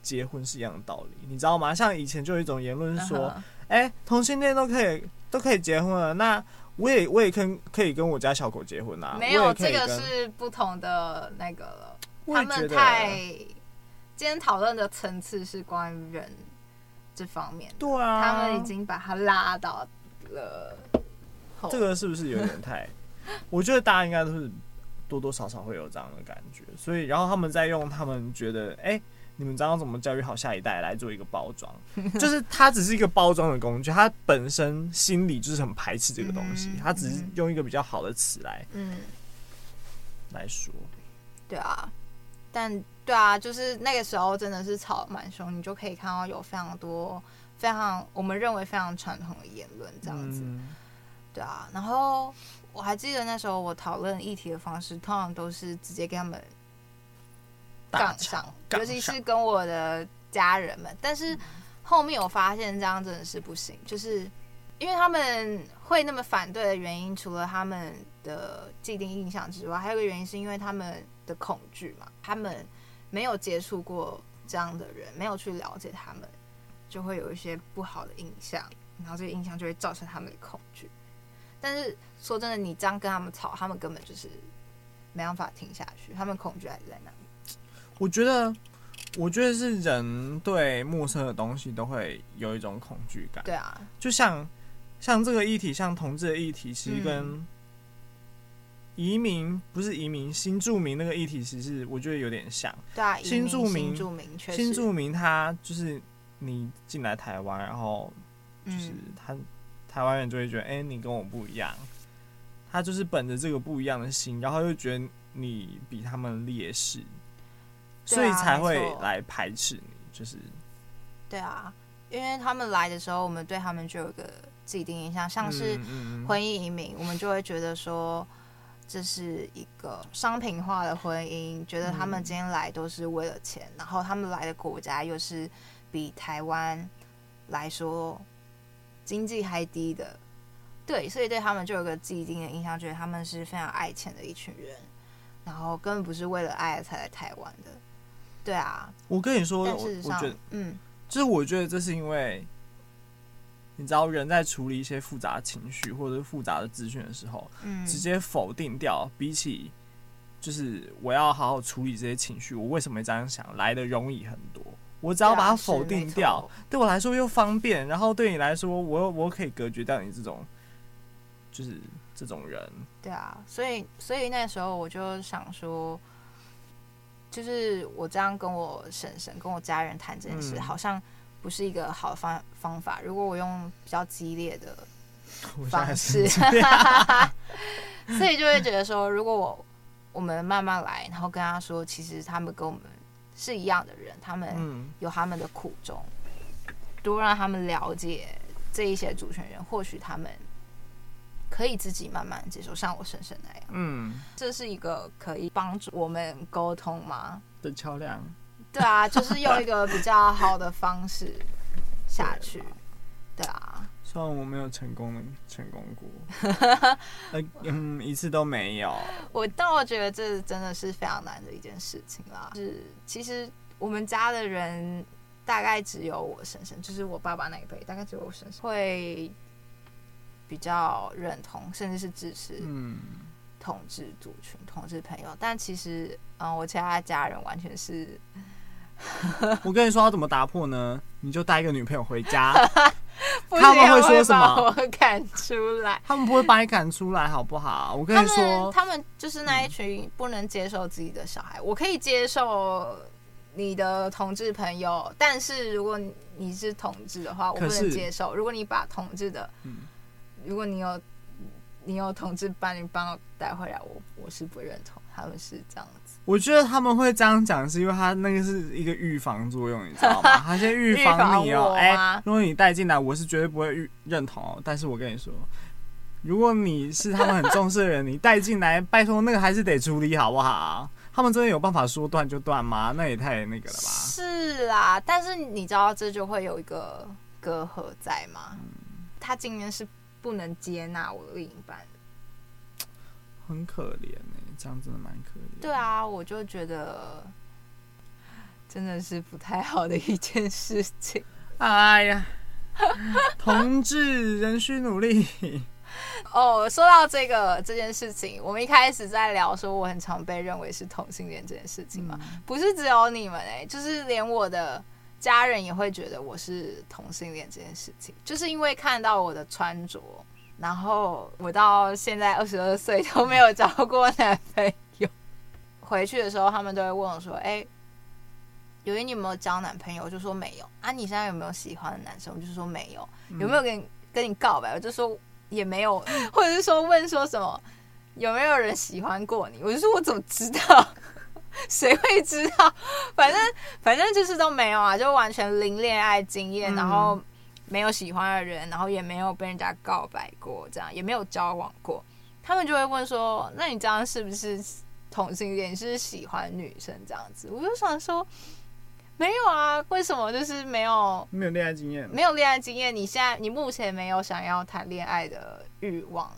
[0.02, 1.74] 结婚是一样的道理，你知道吗？
[1.74, 3.32] 像以前就有一种言论说，
[3.68, 6.42] 哎，同性恋都可以都可以结婚了，那。
[6.76, 9.18] 我也我也跟可以跟我家小狗结婚啊！
[9.20, 11.94] 没有，这个是不同的那个了。
[12.26, 13.18] 他们太
[14.16, 16.32] 今天讨论的层次是关于人
[17.14, 19.86] 这方面，对啊，他们已经把它拉到
[20.30, 20.74] 了。
[21.70, 22.88] 这个是不是有点太？
[23.50, 24.50] 我觉得大家应该都是
[25.10, 28.92] 多多少少会有这样的感觉，所以然后他们在用他们觉得哎。
[28.92, 29.02] 欸
[29.36, 31.74] 你们知道怎么教育好下一代来做一个包装，
[32.20, 38.98] 就是它只是一个包装的工具，它本身心里就是很排斥这个东西，它只是用一个比较好的词来，嗯，
[40.34, 40.74] 来说，
[41.48, 41.90] 对啊，
[42.52, 47.22] 但对啊，就是那个时候真的是吵蛮凶，你就可以看到有非常多
[47.56, 50.44] 非常我们认为非常传统的言论这样子，
[51.32, 52.34] 对啊，然后
[52.72, 56.42] 我还记得那时候我讨论议题的方式，通常都是直接跟他们。
[57.92, 61.36] 杠上，尤其是跟我的家人们，但是
[61.82, 64.30] 后面我发现这样真的是不行，就是
[64.78, 72.64] 因为他们会那么反对的原因，除了他们的既定印象之外，还有一个原因是因为他们的恐惧嘛，他们
[73.10, 76.28] 没有接触过这样的人，没有去了解他们，
[76.88, 78.64] 就会有一些不好的印象，
[79.00, 80.88] 然后这个印象就会造成他们的恐惧。
[81.60, 84.28] 但是说真的，你这样跟他们吵，他们根本就是
[85.12, 87.56] 没办法听下去，他们恐惧还是在那里。
[87.98, 88.54] 我觉得，
[89.16, 93.42] 我觉得是人对陌生的东西都会有一种恐惧感。
[93.44, 94.48] 对啊，就像
[95.00, 97.46] 像这个议题，像同志的议题，其实跟
[98.96, 102.74] 移民不是移民，新住民那个议题，其实我觉得有点像。
[102.94, 106.00] 对啊，新住民，新住民，新住民，他就是
[106.38, 108.12] 你进来台湾，然后
[108.66, 109.34] 就是他
[109.88, 111.74] 台湾人就会觉得，哎，你跟我不一样。
[112.70, 117.00] 他就是本着这个不一样的心，然后又觉得你比他们劣势。
[118.06, 120.36] 所以才会来排斥你，就是，
[121.28, 121.72] 对啊，
[122.08, 124.28] 因为他们来的时候，我们对他们就有个
[124.66, 125.78] 既定印象，像是
[126.26, 128.26] 婚姻移民，我们就会觉得说
[128.88, 135.48] 这是一个商品化的婚姻，觉得他们今天来都是为了钱，然后他们来的国家又是
[135.92, 136.88] 比台湾
[137.48, 138.20] 来说
[139.04, 140.18] 经济还低的，
[140.90, 144.74] 对，所以对他们就有个既定的印象，觉得他们是非常爱钱的一群人，
[145.44, 147.70] 然后根本不是为了爱才来台湾的。
[148.42, 150.76] 对啊，我跟你说，我我觉得，嗯，
[151.08, 152.44] 就是我觉得这是因为，
[153.76, 159.70] 你知道人在处理一些复杂情绪或者是复杂的资讯的时候，嗯，直接否定掉，比起
[160.40, 164.64] 就是我要好好处理这些情绪，我为什么会这样想，来的容易很多。
[165.00, 170.44] 我只要把它否定掉，对我来说又方便，然后对你来说，我我可以隔绝掉你这种，
[171.60, 171.80] 就是
[172.14, 172.70] 这种人。
[173.02, 176.00] 对啊，所以所以那时候我就想说。
[177.32, 181.00] 就是我这样跟我婶婶、跟我家人谈这件事，好像
[181.40, 183.00] 不是一个好的方方法。
[183.04, 184.76] 如果我用比较激烈的
[185.70, 186.26] 方式
[188.18, 189.64] 所以就会觉得说，如果我
[190.10, 192.82] 我们慢慢来，然后跟他说，其实他们跟我们
[193.36, 196.04] 是一样的人，他们有他们的苦衷，
[197.00, 198.26] 多让他们了解
[198.72, 200.28] 这一些主权人，或许他们。
[201.50, 203.68] 可以自己慢慢接受，像我婶婶那样。
[203.70, 207.42] 嗯，这是一个可以帮助我们沟通吗？
[207.60, 208.24] 的桥梁。
[208.72, 211.34] 对啊， 就是用一个比较好的方式
[212.06, 212.62] 下去。
[213.36, 213.88] 对啊。
[214.02, 216.08] 虽然我没有成功成功过，
[217.62, 218.92] 嗯，一次都没有。
[219.30, 222.50] 我但我觉得这真的是非常难的一件事情啦。
[222.56, 225.04] 是，其实我们家的人
[225.44, 229.30] 大概只有我婶婶，就是我爸爸那一辈，大概只有我婶婶会。
[230.50, 232.60] 比较认同，甚至是支持
[233.60, 238.20] 同志族群、嗯、同志朋友，但其实，嗯，我其他家人完全是。
[239.62, 241.00] 我跟你说，要怎么打破呢？
[241.20, 242.52] 你就带一个女朋友回家，
[243.48, 244.56] 他们会说什么？
[244.56, 247.94] 我赶出来，他们不会把你赶出来，好不好？
[247.96, 251.58] 我跟你说他，他们就是那一群不能接受自己的小孩。
[251.60, 252.98] 嗯、我可以接受
[253.54, 255.98] 你的同志朋友，但是如果
[256.36, 258.34] 你是同志的话，我不能接受。
[258.34, 259.78] 如果你把同志的，嗯
[260.44, 261.00] 如果你有
[261.84, 266.18] 你有同志伴侣帮我带回来，我我是不认同他们是这样子。
[266.26, 270.36] 我觉得他们会这样讲，是因为他那个是一个预防作用，你知道吗？
[270.44, 271.74] 他先预防你哦、喔。
[271.74, 274.62] 哎、欸，如果你带进来，我是绝对不会认同哦、喔。
[274.62, 275.32] 但是我跟你说，
[276.22, 280.88] 如果你是他们很重视的人，你带进来，拜托那个还是得处理好不好？
[281.12, 282.92] 他们真的有办法说断就断吗？
[282.94, 283.80] 那也太那个了吧？
[283.80, 287.08] 是啦，但是你知道这就会有一个
[287.40, 288.50] 隔阂在吗？
[288.52, 289.88] 嗯、他今年是。
[290.22, 291.78] 不能接纳我的另一半，
[293.48, 294.54] 很可怜呢、欸。
[294.58, 295.60] 这样真的蛮可怜。
[295.60, 297.26] 对啊，我就觉得
[298.68, 301.24] 真的是不太好的一件事情。
[301.58, 302.26] 哎呀，
[303.38, 305.26] 同志仍需努力。
[306.32, 314.84] 哦，说到这个这件事情，我们一开始在聊说我很常被认为是同性恋这件事情嘛，嗯、不是只有你们哎、欸，就是连我的。
[315.20, 320.02] 家人也会觉得我是同性恋这件事情，就是因为看到我的穿着，
[320.58, 325.08] 然后我到现在二十二岁 都没有交过男朋友。
[325.80, 327.66] 回去的时候，他们都会问我说：“哎，
[328.84, 330.64] 有一你有没有交男朋友？”我就说没有。
[330.80, 332.32] 啊，你现在有没有喜欢的男生？
[332.34, 333.06] 我就说没有。
[333.38, 334.72] 有没有跟你跟你告白？
[334.72, 335.18] 我就说
[335.50, 335.98] 也没有。
[336.32, 337.60] 或者是说问说什么
[338.14, 339.62] 有没有人喜欢过你？
[339.62, 340.88] 我就说我怎么知道？
[341.68, 342.74] 谁会知道？
[343.14, 343.40] 反正
[343.80, 347.20] 反正就是都没有啊，就完全零恋爱经验，然后
[347.66, 352.04] 没有喜欢的人，然后也没有被人家告白过，这样也没有交往过。
[352.42, 354.60] 他们就会问说：“那你这样是不是
[355.10, 355.76] 同性恋？
[355.76, 358.26] 是喜欢女生这样子？”我就想说
[359.18, 360.32] ：“没有啊，为什么？
[360.32, 362.94] 就是没有没有恋爱经验，没有恋爱经验。
[362.96, 366.32] 你现在你目前没有想要谈恋爱的欲望，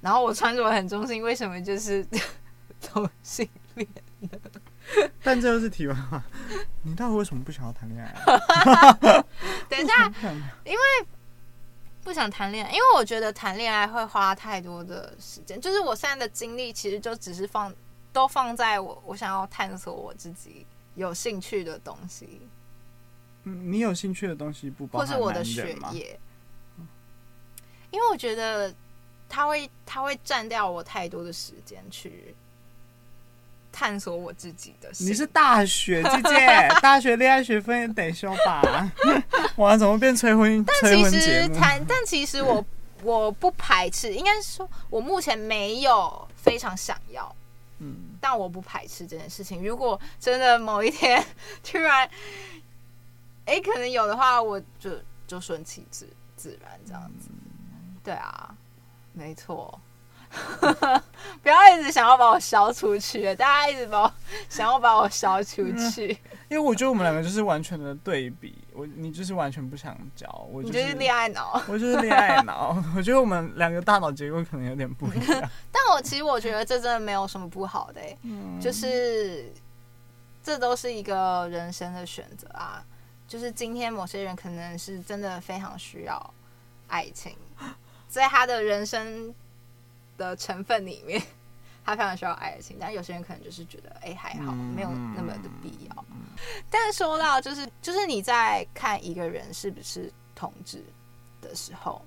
[0.00, 2.06] 然后我穿着很中性，为什么就是
[2.80, 3.86] 同性恋？”
[5.22, 6.22] 但这又是题外话，
[6.82, 8.14] 你到底为什么不想要谈恋爱？
[9.68, 10.06] 等一下，
[10.64, 11.06] 因为
[12.04, 15.60] 不想谈恋爱，因为我觉得谈恋爱会花太多的时间。
[15.60, 17.74] 就是我现在的精力其实就只是放，
[18.12, 22.40] 都放在我我想要探索我自己有兴趣的东西。
[23.42, 26.18] 嗯，你有兴趣的东西不包括，或是我的学业？
[27.90, 28.72] 因为我觉得
[29.28, 32.34] 他会他会占掉我太多的时间去。
[33.78, 34.88] 探索我自己的。
[35.00, 38.90] 你是大学姐姐， 大学恋爱学分也得修吧？
[39.56, 40.64] 哇，怎么变催婚？
[40.80, 42.64] 但其实谈，但其实我
[43.02, 47.36] 我不排斥，应该是说我目前没有非常想要，
[47.80, 49.62] 嗯，但我不排斥这件事情。
[49.62, 51.22] 如果真的某一天
[51.62, 52.08] 突然，
[53.44, 54.90] 哎、欸，可能有的话，我就
[55.26, 57.28] 就顺其自自然这样子。
[57.28, 58.54] 嗯、对啊，
[59.12, 59.78] 没错。
[61.42, 64.12] 不要一直想要把我消出去，大家一直把我
[64.48, 66.18] 想要把我消出去。
[66.48, 72.82] 因为我觉得我们两个就是完全的对比，我你就是完全不想交， 我就是恋爱脑，我就是恋爱脑。
[72.96, 79.52] 我觉得我们两个大脑结构可能有点不一样， 但我其实我觉得这真的没有什么不好的、欸，嗯、就是
[80.42, 82.84] 这都是一个人生的选择啊。
[83.28, 86.34] 就是今天某些人可能是真的非常需要
[86.86, 87.36] 爱情，
[88.06, 89.34] 在他的人生
[90.16, 91.22] 的成分里面。
[91.84, 96.04] 他非常需要爱情，但有些人可能就是觉得，哎、欸，还好，没有那么的必要。
[96.68, 100.84] 但是说到就是就是你在看一个人是不是同志
[101.40, 102.02] 的时候，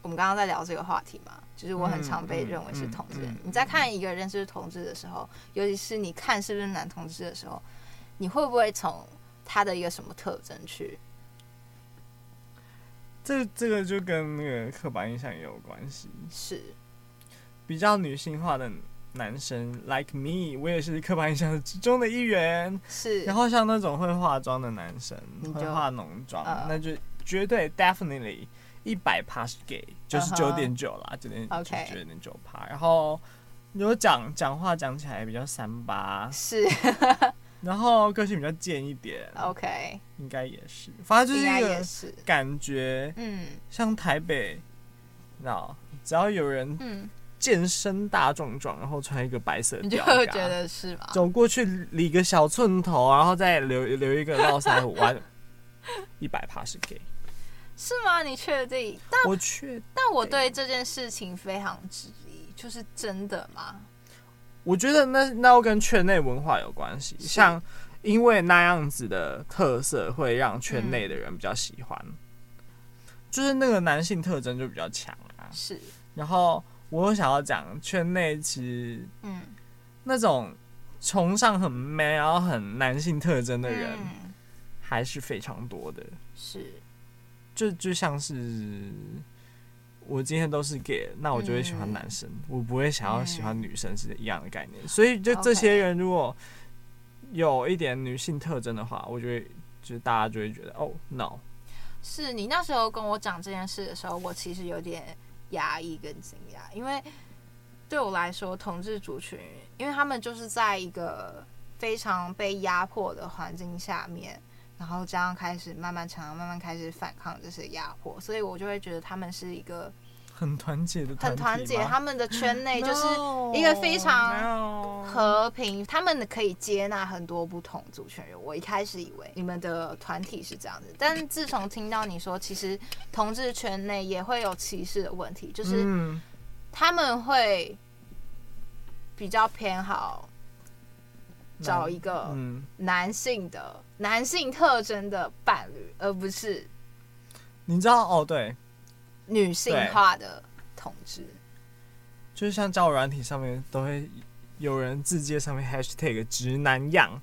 [0.00, 3.20] 我们刚刚在聊这个话题嘛，就是我很常被认为是同志。
[3.42, 7.60] 你在看一个人是不是同志的时候，尤其是你看是不是男同志的时候，
[8.16, 9.06] 你会不会从
[9.44, 10.98] 他的一个什么特征去？
[13.24, 16.08] 这这个就跟那个刻板印象也有关系。
[16.30, 16.62] 是。
[17.66, 18.70] 比较女性化的
[19.14, 22.78] 男生，like me，我也是刻板印象之中的一员。
[22.86, 25.18] 是，然后像那种会化妆的男生，
[25.54, 26.90] 会化浓妆，呃、那就
[27.24, 28.46] 绝对 definitely
[28.82, 32.66] 一百趴是 gay，九十九点九啦，九点九九点九趴。
[32.66, 33.18] 然后
[33.72, 36.66] 如果讲讲话讲起来比较三八，是，
[37.64, 44.60] 然后个性比较贱一点，OK，应该也是，反正就是一个感觉，嗯，像台北，
[45.42, 47.08] 那只要有人，嗯。
[47.36, 51.10] 健身大壮壮，然后穿一个白色你就觉得是吧？
[51.12, 55.14] 走过去理个小寸头，然后再留留一个络腮胡，完
[56.20, 56.98] 一百趴是 gay，
[57.76, 58.22] 是吗？
[58.22, 58.98] 你确定？
[59.10, 63.78] 但我确，但我对这件事情非常质疑，就是真的吗？
[64.64, 67.62] 我觉得那那要跟圈内文化有关系，像
[68.02, 72.14] 因为那样子的特色会让圈内的人比较喜欢，嗯、
[73.30, 75.80] 就是那个男性特征就比较强啊，是，
[76.14, 76.64] 然后。
[76.90, 79.40] 我想要讲，圈内其实，嗯，
[80.04, 80.54] 那种
[81.00, 83.98] 崇尚很 man 然后很男性特征的人，
[84.80, 86.04] 还是非常多的。
[86.36, 86.74] 是，
[87.52, 88.92] 就就像是
[90.06, 94.86] 我今天都是 gay，那我就会喜欢男生，我不会想要喜欢女生，是一样的概念。
[94.88, 96.36] 所以，就这些人如果
[97.32, 99.46] 有一点女性特征的话，我觉得
[99.82, 101.38] 就大家就会觉得，哦，no。
[102.02, 105.16] 是你那时候跟我讲这件事的时候，我其实有点。
[105.50, 107.00] 压抑跟惊讶，因为
[107.88, 109.38] 对我来说，同志族群，
[109.76, 111.46] 因为他们就是在一个
[111.78, 114.40] 非常被压迫的环境下面，
[114.78, 119.92] 然后这样开始慢慢成长，慢慢开始反抗这些压迫，所以我就会觉得他们是一个
[120.32, 121.82] 很团结的，很团结。
[121.84, 123.06] 他们的圈内 就是
[123.54, 125.86] 一个非常和平，No.
[125.86, 128.40] 他们可以接纳很多不同族群人。
[128.42, 132.78] 我一开始以为你们的团体是这样子，但自从听到你说，其实
[133.12, 135.86] 同志圈内也会有歧视的问题，就是
[136.72, 137.78] 他们会
[139.14, 140.28] 比较偏好
[141.64, 142.36] 找一个
[142.76, 146.68] 男性的男性特征的伴侣，而不是
[147.64, 148.54] 你知道哦，对。
[149.26, 150.42] 女性化的
[150.76, 151.26] 同志，
[152.34, 154.06] 就是像交友软体上面都会
[154.58, 157.18] 有人自介上面 hashtag 直男样，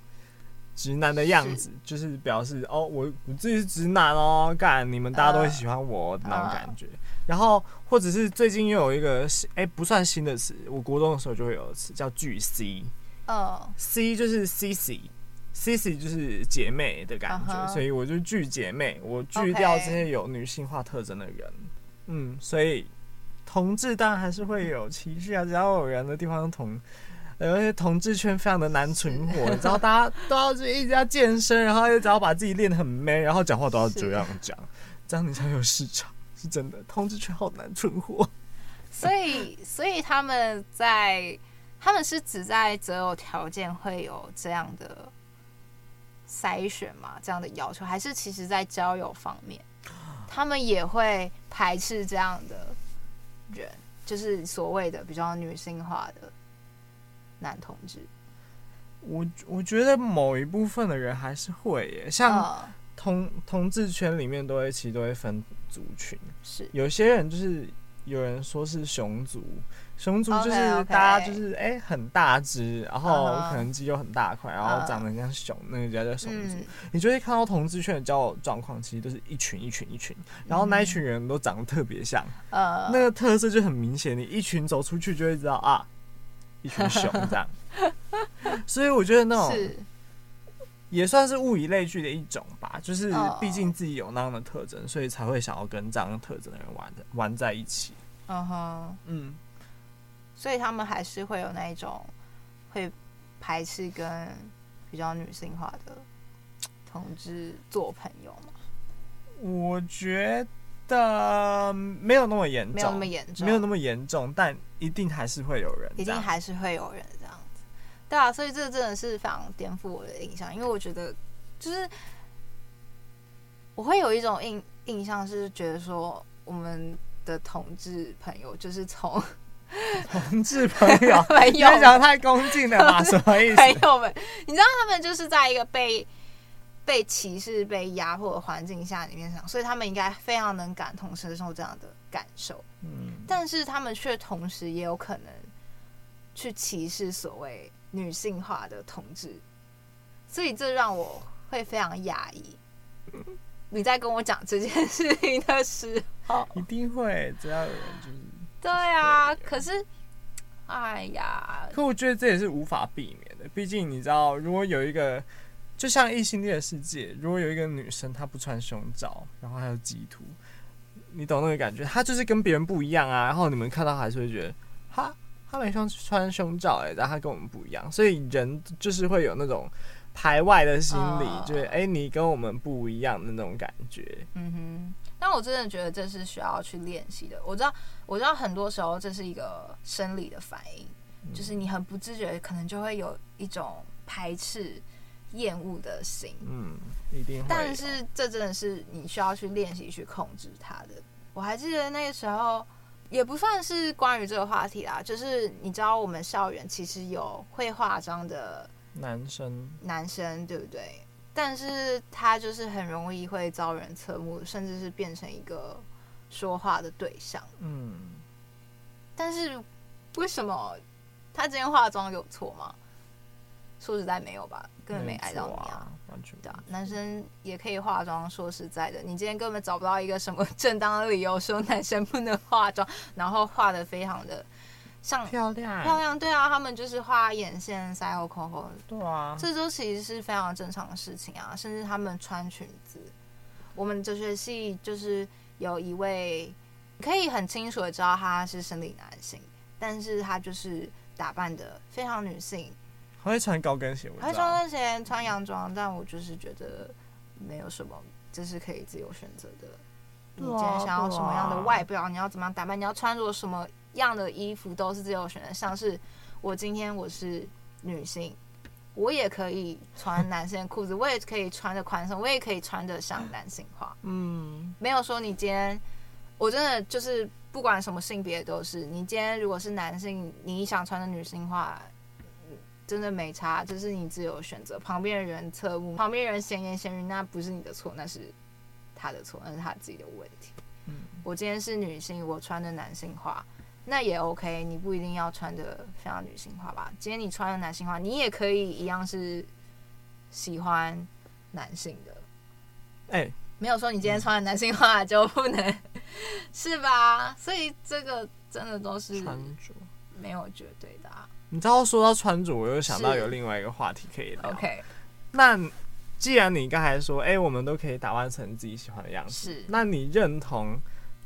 [0.75, 6.87] 直男的样子，是 就是表示哦，我我自己是直男哦，干你们大家都会喜欢我的那种感觉。
[6.87, 7.27] Uh, uh.
[7.27, 12.83] 然后或者是最近又有一个哎、欸、不算新的词，我国中的时候就会有的词叫巨 C，
[13.31, 17.73] 哦、uh.，C 就是 CC，CC 就是姐妹的感觉，uh huh.
[17.73, 21.53] 所以我就拒姐妹，我拒掉这些有女性化特征的人。
[22.07, 22.85] 嗯，所以
[23.45, 26.77] 同志当然还是会有歧视啊，只要有人的地方同，
[27.39, 34.57] 有些同志圈非常的难存活，你知道，大家都要一直要健身，然后又只要把自己练得很 man，然后讲话都要这样讲，
[35.07, 36.83] 这样你才有市场，是真的。
[36.87, 38.29] 同志圈好难存活，
[38.89, 41.37] 所以，所以他们在，
[41.83, 45.11] 他们是只在择偶条件会有这样的
[46.29, 49.59] 筛选嘛，这样的要求，还是其实在交友方面？
[50.27, 52.67] 他们也会排斥这样的
[53.55, 53.67] 人，
[54.05, 56.31] 就是所谓的比较女性化的
[57.39, 57.97] 男同志。
[59.01, 67.67] 我我觉得某一部分的人还是会耶，像同同志圈里面都会其实都会分族群，是有些人就是
[68.05, 69.43] 有人说是熊族。
[70.01, 76.33] 熊族就是大家就是哎、欸、很大只，然后可能肌肉很大块，然后长得像熊，那个叫叫熊
[76.91, 84.17] 你就会看到同志圈的交友状况，其实都是一群一群一群，然后那一群人都长得特别像，嗯、那个特色就很明显。
[84.17, 85.85] 你一群走出去就会知道啊，
[86.63, 87.47] 一群熊这样。
[88.65, 89.55] 所以我觉得那种
[90.89, 97.93] 也算是物以类聚的一种吧，就是毕竟自己有那样的特征，所以才会想要跟这样的特征的人玩的玩在一起。
[98.25, 99.35] 嗯哼，嗯。
[100.41, 102.03] 所以他们还是会有那一种
[102.71, 102.91] 会
[103.39, 104.27] 排斥跟
[104.89, 105.95] 比较女性化的
[106.91, 108.51] 同志做朋友吗？
[109.39, 110.43] 我觉
[110.87, 117.61] 得没有那么严重，没有那么严重，没有那么严重，但一定还是会有人，一定还是会有人这样子。
[118.09, 121.13] 对啊，所以这真的是非常颠覆我的印象，因为我觉得
[121.59, 121.87] 就是
[123.75, 129.21] 我会有一种印印象是觉得说我们的同志朋友就是从。
[130.11, 133.03] 同志朋友， 朋友，你讲太恭敬了吧？
[133.05, 133.55] 什么意思？
[133.55, 134.13] 朋友们，
[134.47, 136.05] 你知道他们就是在一个被
[136.83, 142.63] 被歧视、被压迫的环境下里面想，所以他们应该非常能感同身受这样的感受。
[142.81, 145.27] 嗯，但是他们却同时也有可能
[146.35, 149.33] 去歧视所谓女性化的同志，
[150.27, 152.57] 所以这让我会非常压抑。
[153.69, 158.30] 你在跟我讲这件事情的时候，一定会，只要有人就是。
[158.61, 159.71] 对啊，可是，
[160.67, 163.49] 哎呀，可我觉得这也是无法避免的。
[163.53, 165.21] 毕竟你知道，如果有一个，
[165.75, 170.23] 就像异性恋的世界，如果有一个女生她不穿胸罩，然后还有激凸，
[171.13, 171.83] 你懂那个感觉？
[171.83, 173.25] 她就是跟别人不一样啊。
[173.25, 174.53] 然后你们看到还是会觉得，
[174.91, 175.11] 哈，
[175.49, 177.91] 她没穿穿胸罩哎、欸，但她跟我们不一样。
[177.91, 179.67] 所以人就是会有那种
[180.13, 184.19] 排外的心理，哦、就是哎、欸，你跟我们不一样的那种感觉。
[184.35, 184.93] 嗯哼。
[185.21, 187.39] 但我真的觉得这是需要去练习的。
[187.45, 187.71] 我知道，
[188.07, 190.87] 我知道很多时候这是一个生理的反应，
[191.27, 194.81] 嗯、就是你很不自觉，可能就会有一种排斥、
[195.33, 196.35] 厌恶的心。
[196.41, 196.75] 嗯，
[197.13, 197.45] 一定会。
[197.47, 201.03] 但是这真的是你需要去练习去控制它的。
[201.35, 202.65] 我还记得那个时候，
[203.11, 211.05] 也不算是关于这个话题啦，就是你知道我们校园其实有会化妆的男生，男生对不对？
[211.33, 215.81] 但是他就是很容易会遭人侧目，甚至是变成一个
[216.29, 217.41] 说话的对象。
[217.59, 218.11] 嗯，
[219.15, 219.61] 但是
[220.17, 220.75] 为什么
[221.33, 222.75] 他今天化妆有错吗？
[223.79, 226.63] 说实在没有吧，根本没碍到你啊，啊完全对啊。
[226.67, 234.45] 男生也可以化妆，说实在的，你今天根本找不到一个什么 正当的理由说男生不能化妆，然后化的非常的。
[235.01, 241.55] 像漂亮漂亮，对啊，他们就是画眼线、腮红、口红，对啊，这都其实是非常正常的事情啊。
[241.55, 242.99] 甚至他们穿裙子，
[243.73, 245.27] 我们哲学系就是
[245.57, 246.53] 有一位
[247.01, 249.41] 可以很清楚的知道他是生理男性，
[249.79, 250.87] 但是他就是
[251.17, 252.71] 打扮的非常女性，
[253.23, 256.93] 还会穿高跟鞋，还会穿高跟鞋、穿洋装，但我就是觉得
[257.39, 257.95] 没有什么，
[258.31, 259.67] 这是可以自由选择的。
[260.35, 265.51] 你今天想要什么样的外表，你要怎么样打扮，你要穿着什么样的衣服都是自由选择。
[265.53, 265.99] 像是
[266.41, 267.47] 我今天我是
[267.81, 268.35] 女性，
[268.95, 273.95] 我也可以穿男性的裤子，我也可以穿的宽松，我也可以穿的像男性化。
[274.01, 275.79] 嗯，没有说你今天，
[276.37, 278.85] 我真的就是不管什么性别都是。
[278.85, 281.81] 你今天如果是男性，你想穿的女性化，
[282.85, 284.79] 真的没差，这是你自由选择。
[284.79, 288.33] 旁边的人侧目，旁边人闲言闲语，那不是你的错，那是。
[288.93, 290.51] 他的错，那是他自己的问题。
[290.85, 293.43] 嗯，我今天是女性，我穿的男性化，
[293.91, 294.63] 那也 OK。
[294.63, 296.89] 你不一定要穿的非常女性化吧？
[296.97, 299.45] 今天你穿的男性化，你也可以一样是
[300.29, 301.05] 喜欢
[301.51, 302.15] 男性的。
[303.09, 306.01] 哎、欸，没有说你今天穿的男性化就不能，嗯、
[306.53, 307.35] 是吧？
[307.37, 309.73] 所以这个真的都是穿着
[310.17, 311.27] 没有绝对的啊。
[311.49, 314.49] 你知道说到穿着，我又想到有另外一个话题可以聊。
[314.51, 314.81] OK，
[315.31, 315.59] 那。
[316.21, 320.79] 既然你刚才说，哎、欸，我们都可以打扮成自己喜欢的样子，是，那你认同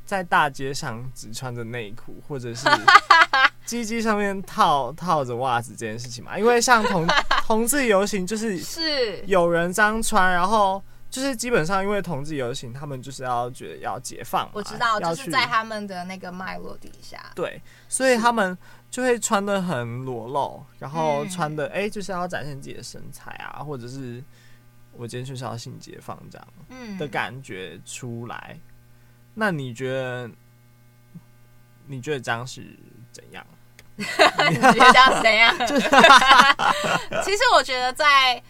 [0.05, 2.67] 在大街上只穿着内裤，或者是
[3.65, 6.37] 鸡鸡上面套套着袜子这件事情嘛？
[6.37, 7.07] 因为像同
[7.45, 18.57] 同志游行，就是是有人这样穿，然后就是基本上因为同志游行，他们就是要觉得要解放，我知道，就是在他们的那个脉络底下，对，所以他们
[18.91, 24.23] 就会穿的很裸露，然后穿的哎、就是要展现自己的身材啊，或者是。
[24.97, 28.61] 我今天就是要性解放这样嗯的感觉出来，嗯、
[29.35, 30.29] 那你觉得？
[31.87, 32.65] 你觉得这样是
[33.11, 33.45] 怎样？
[33.95, 35.55] 你觉得这样怎样？
[37.23, 38.41] 其实我觉得在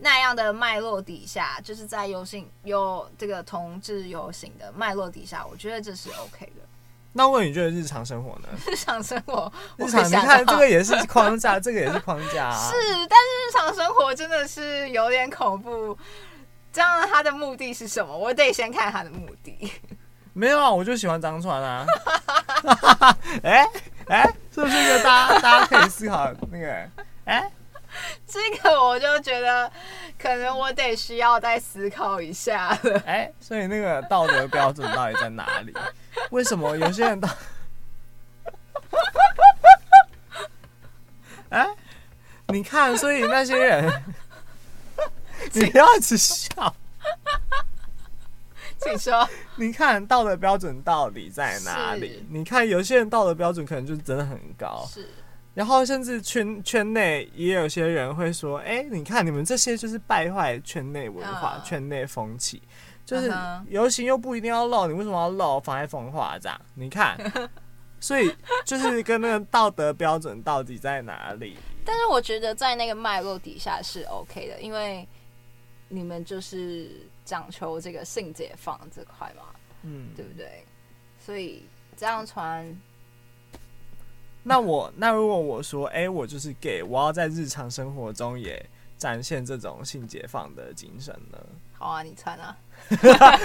[0.00, 6.62] 那样的脉络底下，就是在游行有这个同志游行的脉络底下，我觉得这是 OK 的。
[7.14, 8.48] 那问你觉得日常生活呢？
[8.66, 12.70] 日常生活，日常你看这个也是框架，这个也是框架啊。
[12.70, 12.76] 是，
[13.08, 15.96] 但是日常生活真的是有点恐怖。
[16.70, 18.14] 这样他的目的是什么？
[18.14, 19.72] 我得先看他的目的。
[20.36, 21.86] 没有啊，我就喜欢张传啊。
[23.42, 23.66] 哎
[24.08, 26.70] 哎、欸欸，是不是一个大家 大家可以思考那个？
[27.24, 27.50] 哎、欸，
[28.26, 29.72] 这个我就觉得
[30.18, 33.02] 可能我得需要再思考一下了。
[33.06, 35.74] 哎、欸，所以那个道德标准到底在哪里？
[36.30, 37.26] 为什么有些人都？
[41.48, 41.68] 哎、欸，
[42.48, 43.90] 你看，所以那些人，
[45.50, 45.62] 情。
[45.64, 46.76] 你不要一直笑。
[48.86, 49.28] 请说。
[49.56, 52.24] 你看道德标准到底在哪里？
[52.30, 54.86] 你看有些人道德标准可能就真的很高。
[54.88, 55.08] 是。
[55.54, 62.60] 然后甚至圈圈内也有些人会说：“哎、欸，你看你们这些就是败坏圈内文化、uh, 圈内风气，
[63.06, 63.32] 就是
[63.66, 65.58] 游行又不一定要露，你为什么要露？
[65.58, 66.60] 妨碍风化这样？
[66.74, 67.16] 你看，
[67.98, 68.30] 所以
[68.66, 71.56] 就是跟那个道德标准到底在哪里？
[71.86, 75.08] 但是我觉得在那个脉络底下是 OK 的，因为
[75.88, 79.42] 你们就是讲求这个性解放这块嘛，
[79.82, 80.64] 嗯，对不对？
[81.18, 82.64] 所以这样穿。”
[84.42, 88.64] 那我那如果我说，哎、欸，我就是 gay，我要在日常生活中也
[88.96, 91.38] 展现这种性解放的精神呢？
[91.72, 92.56] 好啊，你穿啊！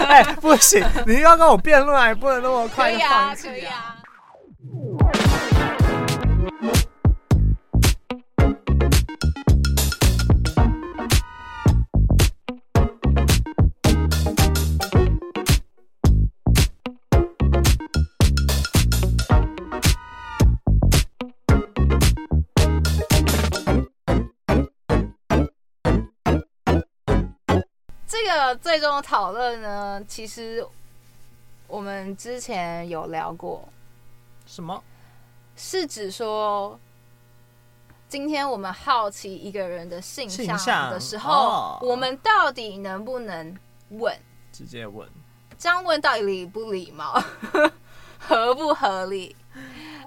[0.06, 3.52] 哎、欸，不行，你要跟我辩论，还不能那么快放弃啊！
[3.52, 4.02] 可以啊，
[6.62, 6.71] 可以啊。
[28.56, 30.66] 最终的讨论呢，其实
[31.66, 33.68] 我们之前有聊过。
[34.46, 34.82] 什么？
[35.56, 36.78] 是指说，
[38.08, 43.56] 今天我们好奇一个人的性向的时候，哦、我们到底能不能
[43.90, 44.18] 问？
[44.52, 45.08] 直接问。
[45.58, 47.22] 这样问到底礼不礼貌？
[48.18, 49.34] 合不合理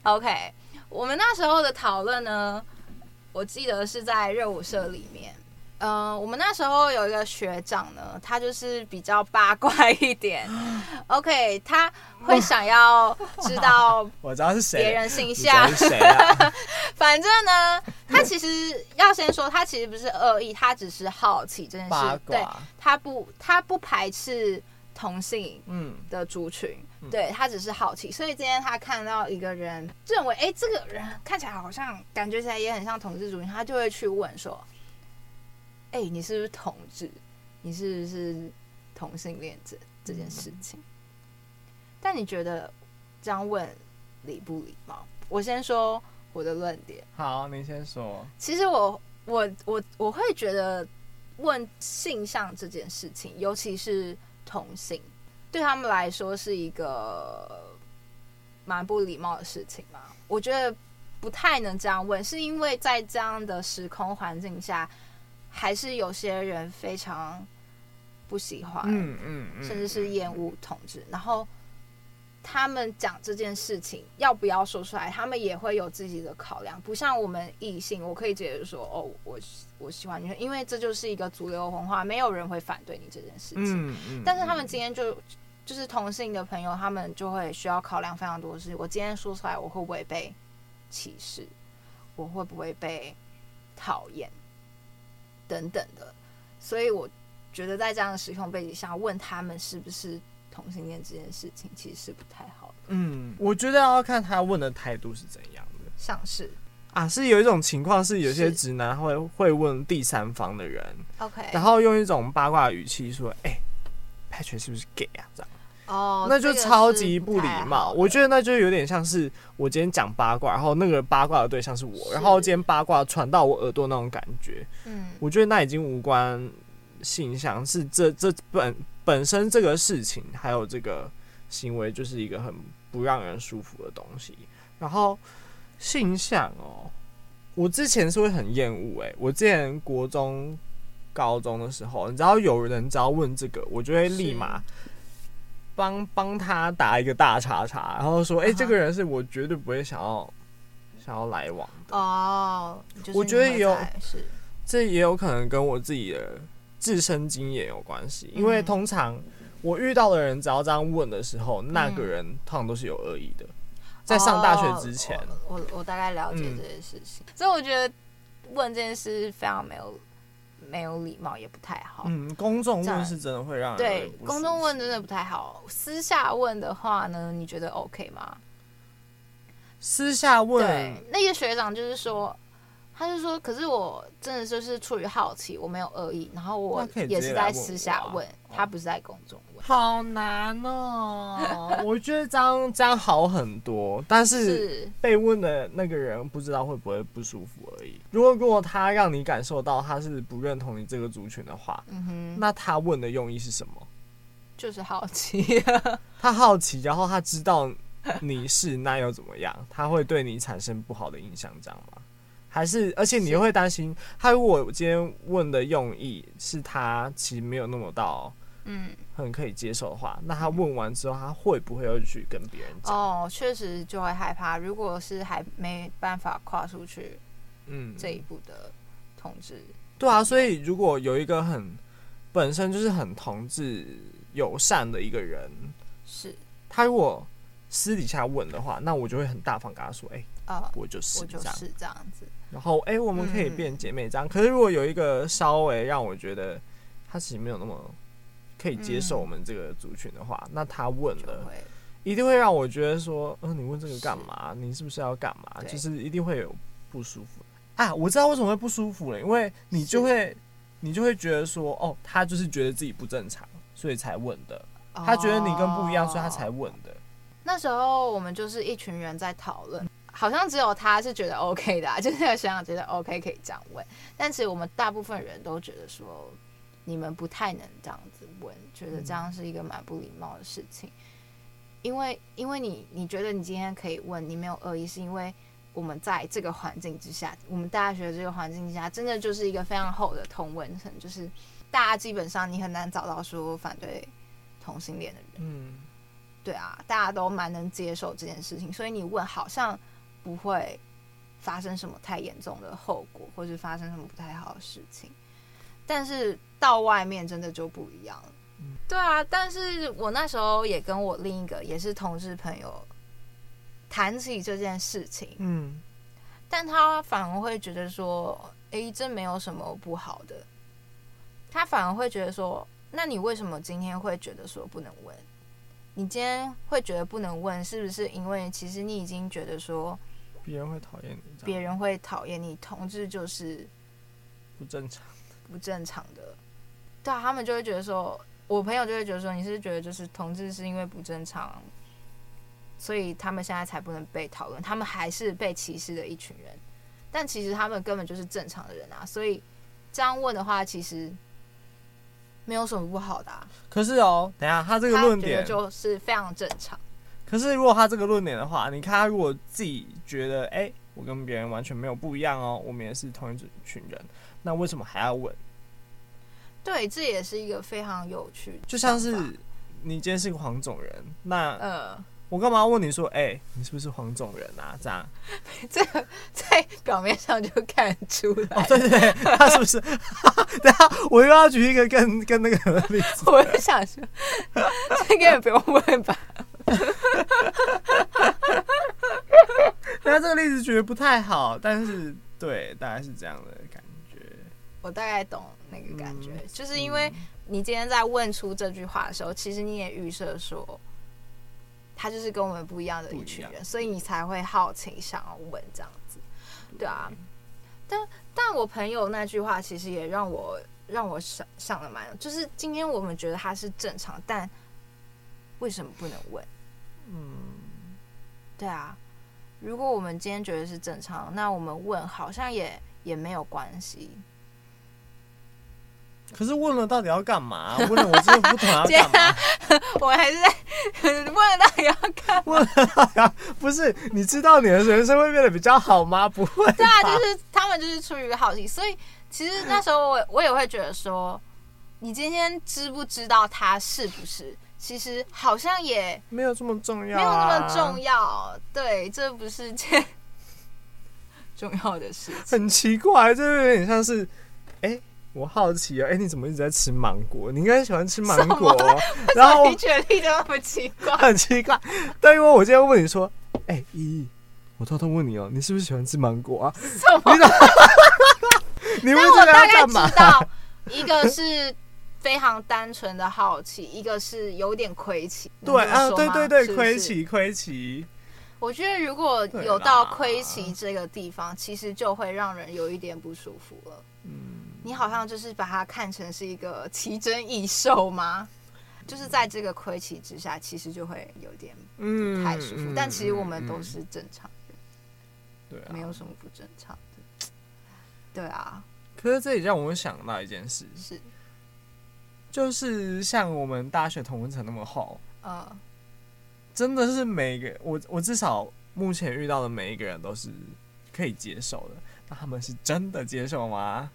[0.03, 0.53] ？OK，
[0.89, 2.63] 我们那时候的讨论呢，
[3.31, 5.33] 我记得是在热舞社里面。
[5.79, 10.49] 嗯、呃，我们那时候有一个学长呢，他就是比较八卦一点。
[11.07, 11.91] OK，他
[12.23, 16.53] 会想要知道 我知道是谁，别人性向是谁啊？
[16.95, 18.47] 反正呢，他其实
[18.95, 22.19] 要先说，他其实不是恶意，他只是好奇这件事。
[22.25, 22.43] 对，
[22.79, 24.63] 他不，他不排斥
[24.93, 28.09] 同性嗯的族群，嗯、对他只是好奇。
[28.09, 34.57] 所以今天他看到一个人，认为哎、欸，这个人看起来好像，感觉起来也很像同志族群，他就会去问说。
[35.95, 37.09] 哎、欸，你是不是同志？
[37.61, 38.51] 你是不是
[38.93, 40.77] 同性恋者这件事情？
[40.77, 40.83] 嗯、
[42.01, 42.69] 但你觉得
[43.21, 43.65] 这样问
[44.23, 45.07] 礼不礼貌？
[45.29, 47.01] 我先说我的论点。
[47.15, 48.27] 好，你先说。
[48.37, 50.85] 其实我我我我会觉得
[51.37, 55.01] 问性向这件事情，尤其是同性，
[55.49, 57.73] 对他们来说是一个
[58.65, 60.01] 蛮不礼貌的事情嘛。
[60.27, 60.75] 我觉得
[61.21, 64.89] 不太能这样问，是因为在这样的时空环境下。
[65.57, 67.47] 还是有些人非常
[68.27, 70.99] 不喜欢，嗯嗯，嗯甚至是厌恶同志。
[70.99, 71.47] 嗯、然后
[72.43, 76.79] 他们讲这件事情要不要说出来，他们也会有自己的考量。
[76.81, 79.39] 不像我们异性，我可以直接说哦，我
[79.77, 83.89] 我喜欢女生，因为这就是一个主流文化，没有人会反对你这件事情。
[83.89, 85.17] 嗯嗯、但是他们今天就
[85.65, 88.75] 就是同性的朋友，他们就会需要考量非常多的事。
[88.75, 90.35] 我今天说出来，我会不会被
[90.89, 91.47] 歧视？
[92.17, 93.15] 我会不会被
[93.73, 94.29] 讨厌？
[95.47, 96.13] 等等的，
[96.59, 97.07] 所以我
[97.53, 100.19] 觉得在这样的时空背景下，问他们是不是
[100.51, 102.73] 同性恋这件事情，其实是不太好的。
[102.87, 105.91] 嗯，我觉得要看他问的态度是怎样的。
[105.97, 106.51] 像是
[106.91, 110.85] 啊，是有一种情况是，有些直男会会问第三方的人
[111.19, 113.61] ，OK，然后用一种八卦语气说：“哎、欸
[114.31, 115.49] ，Patrick 是不是 gay 啊？”这样。
[115.87, 117.91] 哦，那就超级不礼貌。
[117.91, 124.65] 我觉得那就有点像是我今天讲八卦，然后那个八卦的对象是我，是然后今天八卦传到我耳朵那种感觉。
[124.85, 126.49] 嗯，我觉得那已经无关
[127.01, 131.09] 性向，是这这本本身这个事情还有这个
[131.49, 132.53] 行为就是一个很
[132.91, 134.35] 不让人舒服的东西。
[134.79, 135.17] 然后
[135.77, 136.89] 性向哦，
[137.53, 140.57] 我之前是会很厌恶诶，我之前国中、
[141.13, 144.63] 高中的时候，你知道有人只要问这个，我就会立马。
[145.75, 150.33] 帮帮他打一个大叉叉，然后说：“哎、欸，这个人是我绝对不会想要
[151.05, 152.81] 想要来往的。”哦，
[153.13, 154.25] 我觉得有是
[154.65, 156.39] 这也有可能跟我自己的
[156.79, 159.21] 自身经验有关系，因为通常
[159.61, 163.45] 我遇到的人只要这样问的时候，嗯、那个人通常都是有恶意的。
[164.03, 167.93] 在上大学之前，哦、我我，我大概了解这件事情，嗯、所以我觉得
[168.53, 169.99] 问这件事非常没有。
[170.69, 172.05] 没有礼貌也不太好。
[172.07, 175.63] 嗯，公众问是真的会让人对公众问真的不太好。
[175.67, 178.37] 私下问的话呢，你觉得 OK 吗？
[179.79, 182.35] 私下问，对那个学长就是说，
[182.97, 189.63] 他就说，可是我真的就是出于好奇，我没有恶意，然后我也是在私下问，问他，不是在公众问。
[189.63, 197.99] 好难哦， 我觉得这样这样好很多，但是被问的那个人不知道会不会不舒服而已。
[198.11, 203.73] 如果如果他让你感受到他是不认同你这个族群的话，嗯哼，那他问的用意是什么？
[204.55, 205.61] 就是好奇，
[206.21, 207.69] 他好奇，然后他知道
[208.21, 209.53] 你是那又怎么样？
[209.69, 212.01] 他会对你产生不好的印象，这样吗？
[212.55, 218.31] 还是，而且你又会担心，他如果今天问的用意是他其实没有那么到，
[218.63, 222.95] 嗯，很可以接受的话，那他问完之后，他会不会又去跟别人讲？
[222.95, 224.57] 哦，确实就会害怕。
[224.57, 227.19] 如果是还没办法跨出去，
[227.65, 228.71] 嗯，这一步的
[229.17, 229.61] 同志，
[229.99, 231.77] 对啊，所以如果有一个很
[232.31, 233.85] 本身就是很同志
[234.31, 235.51] 友善的一个人，
[236.05, 236.33] 是
[236.69, 237.27] 他如果
[237.69, 240.25] 私底下问的话，那我就会很大方跟他说，哎、欸。
[240.45, 242.23] 啊、呃，我就是，我就是这样子。
[242.55, 244.25] 然后，哎、欸，我们可以变姐妹这样。
[244.25, 246.57] 嗯、可是，如果有一个稍微让我觉得
[247.11, 247.77] 他其实没有那么
[248.57, 251.51] 可以接受我们这个族群的话，嗯、那他问了，
[252.03, 254.53] 一定会让我觉得说，嗯、呃，你问这个干嘛？
[254.53, 255.61] 是你是不是要干嘛？
[255.67, 256.55] 就是一定会有
[256.89, 257.41] 不舒服
[257.75, 257.93] 啊！
[257.93, 260.33] 我知道为什么会不舒服了，因为你就会，
[260.79, 263.45] 你就会觉得说，哦，他就是觉得自己不正常，
[263.75, 264.63] 所以才问的。
[264.93, 266.95] 他觉得你跟不一样，所以他才问的。
[267.43, 269.85] 那时候我们就是一群人在讨论。
[270.17, 273.85] 好像只有他是觉得 OK 的，啊， 就是那个学长觉得 OK 可以这样问，
[274.15, 276.31] 但其实我们大部分人都觉得说，
[276.85, 280.89] 你们不太能这样子问，觉得这样是一个蛮不礼貌的事情。
[281.81, 285.33] 因为因为你你觉得你今天可以问，你没有恶意，是因为
[285.73, 291.29] 我们在这个环境之下，我们大学这个环境之下，真的就是一个非常厚的同温层，就是
[291.69, 294.07] 大家基本上你很难找到说反对
[294.63, 295.73] 同性恋的人，嗯，
[296.41, 299.77] 对啊，大家都蛮能接受这件事情，所以你问好像。
[300.25, 300.79] 不会
[301.39, 305.11] 发生什么太严重的后果，或是发生什么不太好的事情。
[305.85, 308.31] 但是到外面真的就不一样了。
[308.57, 312.83] 嗯、对啊，但是我那时候也跟我另一个也是同事朋友
[313.87, 315.79] 谈起这件事情，嗯，
[316.49, 320.43] 但他反而会觉得说，诶，这没有什么不好的。
[321.51, 325.15] 他反而会觉得说，那你为什么今天会觉得说不能问？
[325.93, 329.99] 你今天会觉得不能问，是不是因为其实你已经觉得说？
[330.45, 332.55] 别人会讨厌你，别人会讨厌你。
[332.61, 333.67] 同志就是
[334.59, 335.03] 不正常，
[335.51, 336.35] 不正常的。
[337.03, 341.61] 对啊，他们就会觉得说，我朋友就会觉得说，你是觉得就是同志是因为不正常，
[342.77, 346.57] 所以他们现在才不能被讨论，他们还是被歧视的一群人。
[347.11, 349.41] 但其实他们根本就是正常的人啊，所以
[349.91, 351.11] 这样问的话，其实
[352.45, 353.47] 没有什么不好的啊。
[353.69, 356.79] 可是哦，等一下他这个论点就是非常正常。
[357.35, 364.01] 可是，如果他这个论点的话，你看他如果自己觉得，哎、欸，我跟别人完全没有不一样哦，我们也是同一群人，
[364.43, 365.35] 那为什么还要问？
[366.63, 368.59] 对，这也是一个非常有趣的。
[368.65, 369.13] 就像是
[369.83, 374.77] 你今天是个黄种人，那呃，我干嘛要问你说，哎、欸，你是不是黄种人啊？
[374.81, 375.05] 这样，
[375.69, 378.47] 这个在表面上就看出来。
[378.61, 379.81] 哦，对对对，他是不是？
[380.63, 383.25] 等下，我又要举一个更更那个例子。
[383.29, 384.01] 我就想说，
[385.07, 386.17] 这个也不用问吧。
[386.65, 386.85] 哈哈
[387.33, 389.73] 哈哈哈！
[390.03, 394.19] 那这个例子觉得不太好，但是对，大概是这样的感觉。
[394.81, 397.11] 我大概懂那个感觉，嗯、就是因为
[397.47, 400.79] 你今天在问出这句话的时候，嗯、其实你也预设说，
[401.95, 406.19] 他就是跟我们不一样的一群人，所以你才会好奇想要问这样子，
[406.77, 407.11] 对啊。
[407.87, 407.99] 但
[408.33, 414.49] 但我朋友那句话其实也让我让我想想了蛮，就是今天我们觉得他是正常，但
[415.59, 416.43] 为什么不能问？
[417.07, 417.33] 嗯，
[418.57, 418.95] 对啊，
[419.59, 424.11] 如果我们今天觉得是正常，那我们问好像也也没有关系。
[426.33, 427.77] 可是问了到底要干嘛？
[427.87, 429.35] 问了我真的不懂要干嘛。
[430.01, 430.53] 我还是在
[431.03, 432.43] 问了到底要干嘛？
[432.45, 433.95] 问了到底要不是？
[434.11, 436.27] 你知道你的人生会变得比较好吗？
[436.27, 436.65] 不会。
[436.73, 438.97] 对啊，就是他们就是出于好奇，所以
[439.29, 441.39] 其实那时候我我也会觉得说，
[441.99, 444.57] 你今天知不知道他是不是？
[444.87, 448.55] 其实好像也没有这么重要，没有那么重要。
[448.71, 450.05] 对，这不是件
[451.57, 452.59] 重要的事情。
[452.59, 454.27] 很奇怪，这有点像是，
[454.81, 455.01] 哎，
[455.33, 457.51] 我好奇啊，哎，你怎么一直在吃芒果？
[457.51, 458.77] 你应该喜欢吃芒果。
[459.35, 461.81] 然后你举例就那么奇怪，很奇怪。
[462.21, 463.31] 但因为我今天问你说，
[463.65, 464.27] 哎，依依，
[464.77, 466.73] 我偷偷问你哦，你是不是喜欢吃芒果啊？
[466.79, 467.35] 什么？
[469.01, 470.03] 你问这个要干嘛？
[470.03, 470.47] 我大概知道，
[470.91, 471.75] 一个是。
[472.25, 475.51] 非常单纯的好奇，一个是有点亏奇。
[475.63, 478.03] 对啊，对对对，亏奇亏奇。
[478.57, 484.03] 我觉得如果有到亏奇这个地方，其实就会让人有一点不舒服了。
[484.23, 484.31] 嗯，
[484.81, 488.49] 你好像就是把它看成是一个奇珍异兽吗？
[489.05, 492.91] 就是在这个亏奇之下，其实就会有点不太舒服。
[492.95, 494.75] 但其实我们都是正常人，
[495.69, 497.47] 对啊，没有什么不正常的。
[498.33, 498.83] 对啊，
[499.15, 501.21] 可是这也让我想到一件事，是，
[502.55, 505.61] 就是像我们大学同温层那么厚，嗯。
[506.73, 510.49] 真的是每个我我至少目前遇到的每一个人都是
[511.11, 511.95] 可以接受的，
[512.29, 514.09] 那他们是真的接受吗？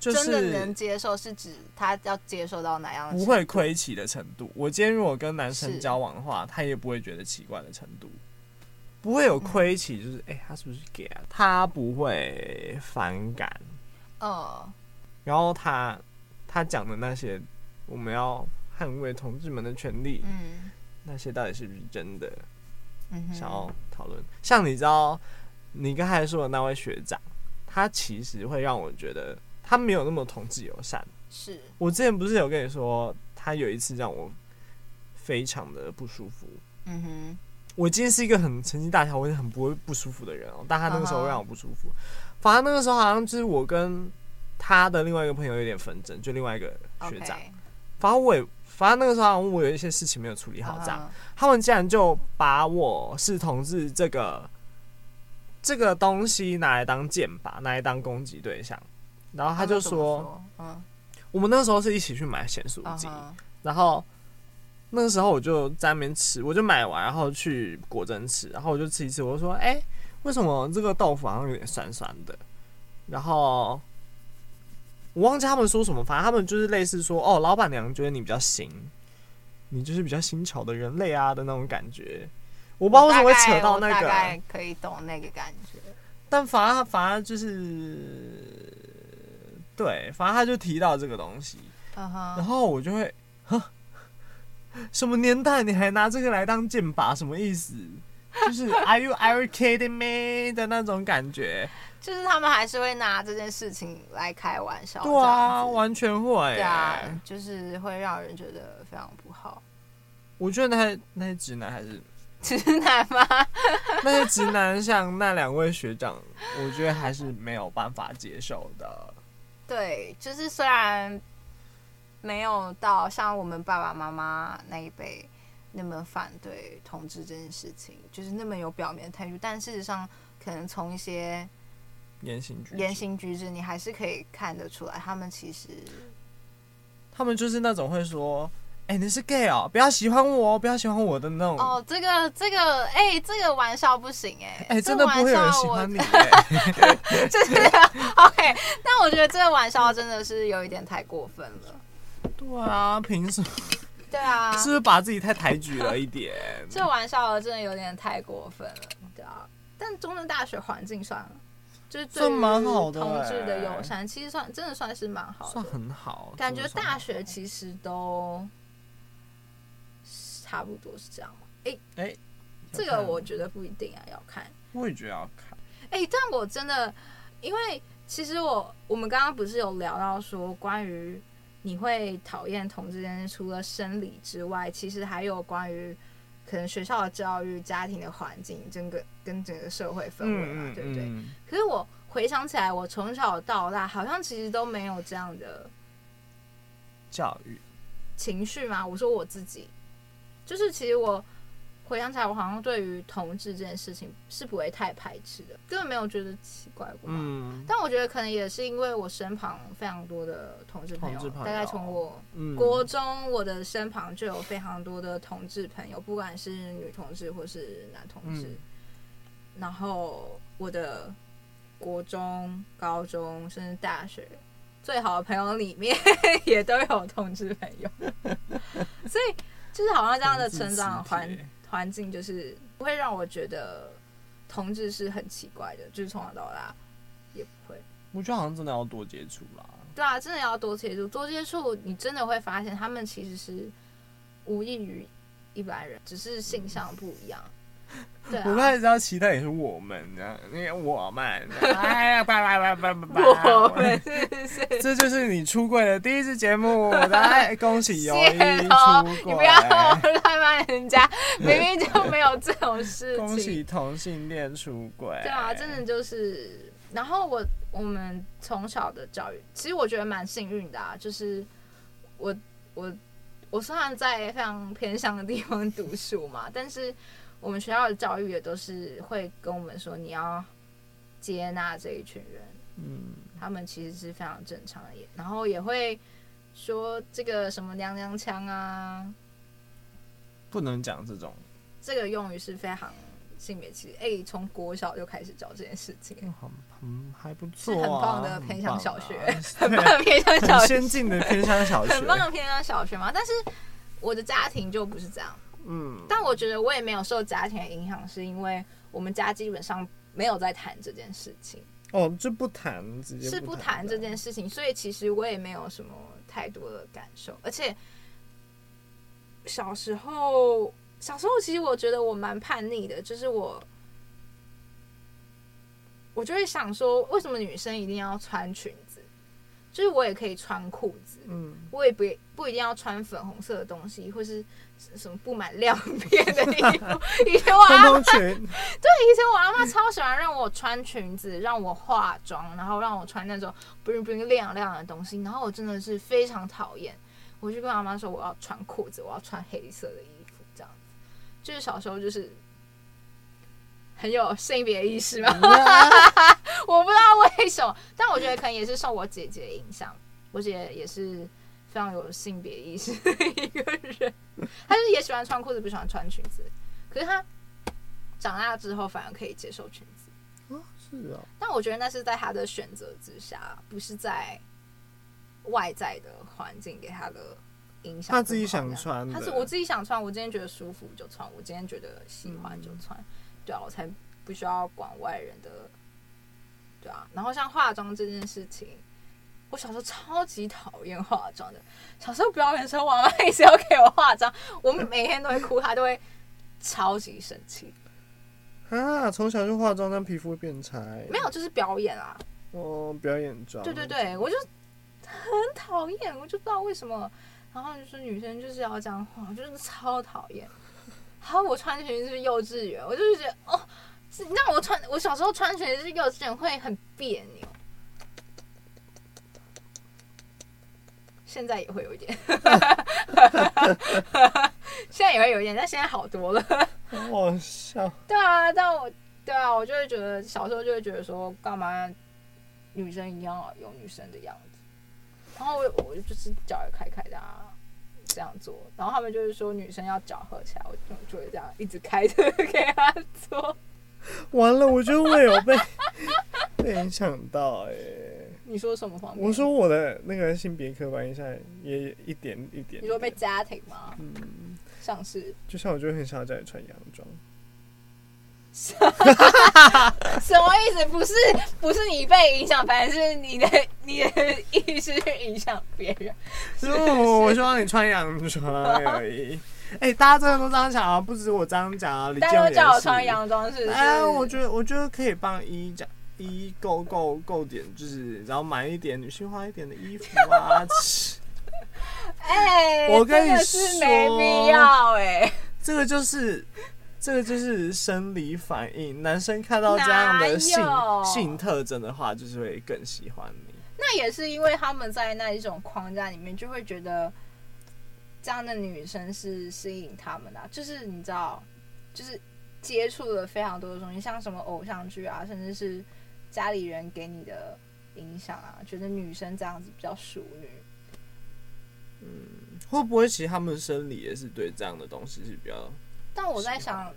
[0.00, 3.18] 就是真的能接受是指他要接受到哪样的？
[3.18, 4.50] 不会亏起的程度。
[4.54, 8.08] 我今天如果跟男生交往的话，他也不会觉得奇怪的程度，
[9.02, 11.20] 不会有亏起，就是哎、嗯欸，他是不是 gay 啊？
[11.28, 13.60] 他不会反感。
[14.20, 14.66] 哦。
[15.24, 15.98] 然后他
[16.46, 17.38] 他讲的那些，
[17.88, 18.46] 我们要
[18.78, 20.22] 捍卫同志们的权利。
[20.24, 20.70] 嗯。
[21.04, 22.30] 那些到底是不是真的？
[23.32, 24.22] 想要讨论。
[24.42, 25.18] 像你知道，
[25.72, 27.18] 你刚才说的那位学长，
[27.66, 31.02] 他其实会让我觉得他没有那么同志友善。
[31.30, 34.30] 是我之前不是有跟你说，他有一次让我
[35.14, 36.46] 非常的不舒服。
[36.84, 37.38] 嗯哼，
[37.74, 40.62] 我今天是一个很成绩大条，我也很不会不舒服的人哦。
[40.68, 41.90] 但他那个时候让我不舒服，
[42.40, 44.10] 反正那个时候好像就是我跟
[44.58, 46.78] 他的另外一个朋友有点纷争，就另外一个
[47.08, 47.38] 学长。
[47.98, 48.44] 反正我也。
[48.78, 51.12] 反正那个时候我有一些事情没有处理好，这样、uh.
[51.34, 54.48] 他们竟然就把我是同志这个
[55.60, 58.80] 这个东西拿来当箭靶，拿来当攻击对象。
[59.32, 60.76] 然后他就说：“嗯，uh.
[61.32, 63.32] 我们那时候是一起去买咸酥鸡，uh.
[63.64, 64.04] 然后
[64.90, 69.84] 那个时候我就在那边吃，我就买完然后去果真吃，然后我就吃一吃，我就说：哎、欸，
[70.22, 72.38] 为什么这个豆腐好像有点酸酸的？
[73.08, 73.80] 然后。”
[75.18, 78.70] 我忘记他们说什么，反正他们就是类似说，哦，老板娘觉得你比较行，
[79.70, 82.28] 你就是比较新潮的人类啊的那种感觉。
[82.78, 85.80] 我不知道为什么会扯到那个，大概可以懂那个感觉。
[86.28, 87.98] 但反而反而就是，
[89.74, 91.58] 对，反正他就提到这个东西
[91.96, 92.36] ，uh huh.
[92.36, 93.12] 然后我就会，
[93.46, 93.60] 哼，
[94.92, 97.12] 什么年代你还拿这个来当剑靶？
[97.16, 97.74] 什么意思？
[98.46, 101.68] 就是 Are you are you kidding me 的那种感觉。
[102.00, 109.60] 就是他们还是会拿这件事情来开玩笑，对啊，完全会，对啊，就是会让人觉得非常不好。
[110.38, 112.00] 我觉得那些那些直男还是
[112.40, 113.26] 直男吗？
[114.04, 116.16] 那些直男像那两位学长，
[116.58, 119.14] 我觉得还是没有办法接受的。
[119.66, 121.20] 对，就是虽然
[122.20, 125.28] 没有到像我们爸爸妈妈那一辈
[125.72, 130.08] 那么反对同志这件事情，就是那么有表面态度，但事实上
[130.42, 131.46] 可能从一些。
[132.22, 135.68] 言行举止，言行举止，你还是可以看得出来，他们其实，
[137.12, 138.50] 他们就是那种会说
[138.88, 146.96] ：“哎、欸，你是 gay 哦，不要喜欢我，不要喜欢我的那种。”哦，这个这个，哎、欸，这个玩笑不行哎、欸，哎、欸，真的不会有人喜欢你、欸，
[147.28, 147.54] 就是
[148.16, 148.56] OK。
[148.82, 151.74] 但我觉得这个玩笑真的是有一点太过分了。
[152.36, 153.48] 对啊，凭什么？
[154.10, 156.34] 对啊，是不是把自己太抬举了一点？
[156.70, 158.74] 这玩笑真的有点太过分了，
[159.14, 159.46] 对啊。
[159.76, 161.30] 但中正大学环境算了。
[161.88, 162.92] 就是对于同
[163.26, 166.34] 志的友善，其实算真的算是蛮好的，算很好。
[166.36, 168.46] 感觉大学其实都
[170.04, 171.46] 差不多是这样嘛。
[171.64, 172.16] 哎哎，
[172.72, 174.46] 这个我觉得不一定啊，要看。
[174.72, 175.56] 我也觉得要看。
[175.90, 176.92] 哎，但我真的，
[177.40, 181.20] 因为其实我我们刚刚不是有聊到说，关于
[181.62, 185.96] 你会讨厌同志间，除了生理之外，其实还有关于。
[186.48, 191.04] 可能学校的教育、家庭的环境，整个跟整个社会氛围嘛，嗯、对不对？
[191.04, 195.68] 嗯、可是我回想起来，我从小到大好像其实都没有这样的
[197.10, 197.60] 教育
[198.16, 198.86] 情绪嘛。
[198.86, 199.68] 我说我自己，
[200.46, 201.24] 就是其实我。
[201.88, 207.04] 回想起来，我好像对于同志这件事情是不会太排斥的，根本没有觉得奇怪过。
[207.04, 212.20] 嗯，但我觉得可能也是因为我身旁非常多的同志朋友，朋友大概从我
[212.54, 218.48] 国中，我的身旁就有非常多的同志朋友，不管是女同志或是男同志。
[218.48, 218.58] 嗯、
[219.58, 221.12] 然后我的
[221.78, 224.28] 国中、高中甚至大学
[224.82, 225.96] 最好的朋友里面
[226.44, 227.90] 也都有同志朋友，
[229.08, 229.34] 所以
[229.72, 231.38] 就是好像这样的成长环。
[231.70, 233.90] 环境就是不会让我觉得
[234.48, 236.74] 同志是很奇怪的，就是从小到大
[237.34, 237.80] 也不会。
[238.12, 239.64] 我觉得好像真的要多接触啦。
[239.94, 243.68] 对啊，真的要多接触，多接触，你真的会发现他们其实是
[244.44, 245.06] 无异于
[245.54, 247.42] 一般人，只是性向不一样。
[248.30, 251.24] 对、啊，我开始知道期待也是我们这样，因为我们，
[251.62, 253.98] 哎呀，拜拜拜拜拜，我们
[254.82, 258.36] 这就是你出柜的第一次节目，来恭喜尤一出
[259.24, 261.08] 柜，你不要乱骂人家，
[261.40, 263.26] 明明就没有这种事情。
[263.26, 271.42] 恭喜同性恋出轨，对啊，真的就是，然后我我们从小的教育，其实我觉得蛮幸运的啊，就是
[272.18, 272.36] 我
[272.74, 272.92] 我
[273.48, 276.94] 我虽然在非常偏向的地方读书嘛，但是。
[277.40, 280.44] 我们学校的教育也都是会跟我们说，你要
[281.20, 282.42] 接纳这一群人，
[282.76, 285.98] 嗯，他们其实是非常正常的，也然后也会
[286.54, 289.06] 说这个什么娘娘腔啊，
[290.50, 291.32] 不能讲这种，
[291.80, 292.92] 这个用语是非常
[293.38, 293.96] 性别歧视。
[294.00, 299.16] 哎，从国小就开始教这件事情，很很还不错，是很棒的偏乡 小学，
[299.56, 303.12] 很棒的偏乡小学，先进的偏乡小学，很棒的偏乡小学嘛。
[303.12, 303.32] 但是
[304.00, 305.32] 我的家庭就不是这样。
[305.70, 311.62] 嗯，但我觉得我也没有受家庭的影响，是因为我们家基本上没有在谈这件事情。
[311.92, 315.94] 哦，就不谈，直接是不谈这件事情，所以其实我也没有什么
[316.26, 317.36] 太多的感受。
[317.42, 317.76] 而且
[319.44, 323.62] 小时候，小时候其实我觉得我蛮叛逆的，就是我，
[326.14, 329.02] 我就会想说，为什么女生一定要穿裙子？
[329.70, 332.04] 就是我也可以穿裤子，嗯，我也不
[332.34, 334.42] 不一定要穿粉红色的东西，或是。
[334.96, 337.00] 什么布满亮片的衣服？
[337.26, 343.52] 以前我阿妈 对，以前我阿妈超喜欢让我穿裙子，让我化妆，然后让我穿那种
[343.84, 345.20] bling bling 亮亮的东西。
[345.22, 346.96] 然后我真的是非常讨厌，
[347.40, 350.78] 我就跟阿妈说我要穿裤子，我要穿黑色的衣服，这样子。
[351.42, 352.32] 就是小时候就是
[353.96, 355.28] 很有性别意识嘛，
[356.66, 359.94] 我不知道为什么，但我觉得可能也是受我姐姐影响，
[360.30, 361.28] 我姐也是。
[361.68, 363.62] 非常有性别意识 的一个
[364.00, 364.12] 人，
[364.66, 366.42] 他就是也喜欢穿裤子，不喜欢穿裙子。
[366.88, 367.22] 可是他
[368.18, 370.10] 长大之后反而可以接受裙子。
[370.48, 371.20] 哦，是啊。
[371.38, 374.40] 但我觉得那是在他的选择之下，不是在
[375.44, 377.36] 外在的环境给他的
[377.82, 378.16] 影响。
[378.16, 382.98] 他自己想穿，他是我自己想穿，我今天觉得舒服就穿，我今天觉得喜欢就穿。
[382.98, 383.04] 嗯、
[383.44, 383.88] 对啊，我才
[384.24, 385.70] 不需要管外人的。
[386.80, 388.78] 对啊，然后像化妆这件事情。
[389.50, 391.60] 我小时候超级讨厌化妆的。
[391.98, 394.32] 小时候表演的时候，我妈一直要给我化妆，
[394.62, 395.98] 我每天都会哭，她都会
[396.60, 397.72] 超级生气。
[398.70, 399.10] 啊！
[399.10, 400.78] 从小就化妆，让皮肤会变差？
[401.08, 402.16] 没有，就是表演啊。
[402.50, 403.64] 哦，表演妆。
[403.64, 404.36] 对对对，我就
[405.06, 405.20] 很
[405.54, 407.10] 讨厌，我就不知道为什么。
[407.54, 410.46] 然后就是女生就是要这样化，我就是超讨厌。
[411.18, 413.58] 还有我穿裙子是幼稚园，我就是觉得哦，
[414.10, 417.48] 是让我穿，我小时候穿裙子是幼稚园会很别扭。
[421.28, 422.18] 现在也会有一点，
[424.88, 426.42] 现在也会有一点，但现在好多了。
[426.88, 427.86] 很好笑。
[428.06, 428.90] 对啊，但我
[429.26, 431.86] 对啊，我就会觉得小时候就会觉得说，干嘛
[432.72, 434.58] 女生一定要有女生的样子？
[435.38, 437.52] 然后我我就是脚也开开的啊，
[438.06, 438.58] 这样做。
[438.74, 442.90] 然后他们就是说女生要脚合起来，我就就会这样一直开着给他
[443.28, 443.54] 做。
[444.30, 445.54] 完了，我觉得我有被
[446.56, 448.07] 被影响到哎、欸。
[448.50, 449.24] 你说什么方面？
[449.26, 451.26] 我说我的那个性别刻板印象
[451.62, 452.82] 也一点一点。
[452.82, 453.94] 你说被家庭吗？
[453.98, 455.34] 嗯，像是。
[455.46, 457.06] 就像我就很想要在家里穿洋装。
[458.58, 460.84] 什么意思？
[460.86, 461.12] 不是
[461.60, 463.46] 不是你被影响，反正是你的
[463.84, 464.10] 你的
[464.50, 466.12] 意识去影响别人。
[466.58, 469.38] 是我我希望你穿洋装而已。
[469.74, 470.98] 哎、欸，大家真的都这样想啊？
[470.98, 473.76] 不止我这样讲啊，大家都叫我穿洋装是不是？
[473.76, 475.86] 哎，我觉得我觉得可以帮一讲。
[476.18, 480.66] 一够够够点，就是然后买一点女性化一点的衣服啊。
[482.18, 485.32] 哎、欸，我跟你说，是没必要哎、欸。
[485.62, 486.44] 这个就是
[486.98, 490.64] 这个就是生理反应，男生看到这样的性
[491.04, 493.54] 性特征的话，就是会更喜欢你。
[493.76, 497.12] 那也是因为他们在那一种框架里面，就会觉得
[498.22, 501.42] 这样的女生是吸引他们的、啊，就是你知道，
[501.94, 502.20] 就是
[502.60, 505.84] 接触了非常多的东西，像什么偶像剧啊，甚至是。
[506.30, 507.58] 家里人给你的
[507.94, 510.48] 影响啊，觉得女生这样子比较淑女。
[512.00, 515.70] 嗯，会不会其实他们生理也是对这样的东西是比较？
[516.14, 516.94] 但我在想，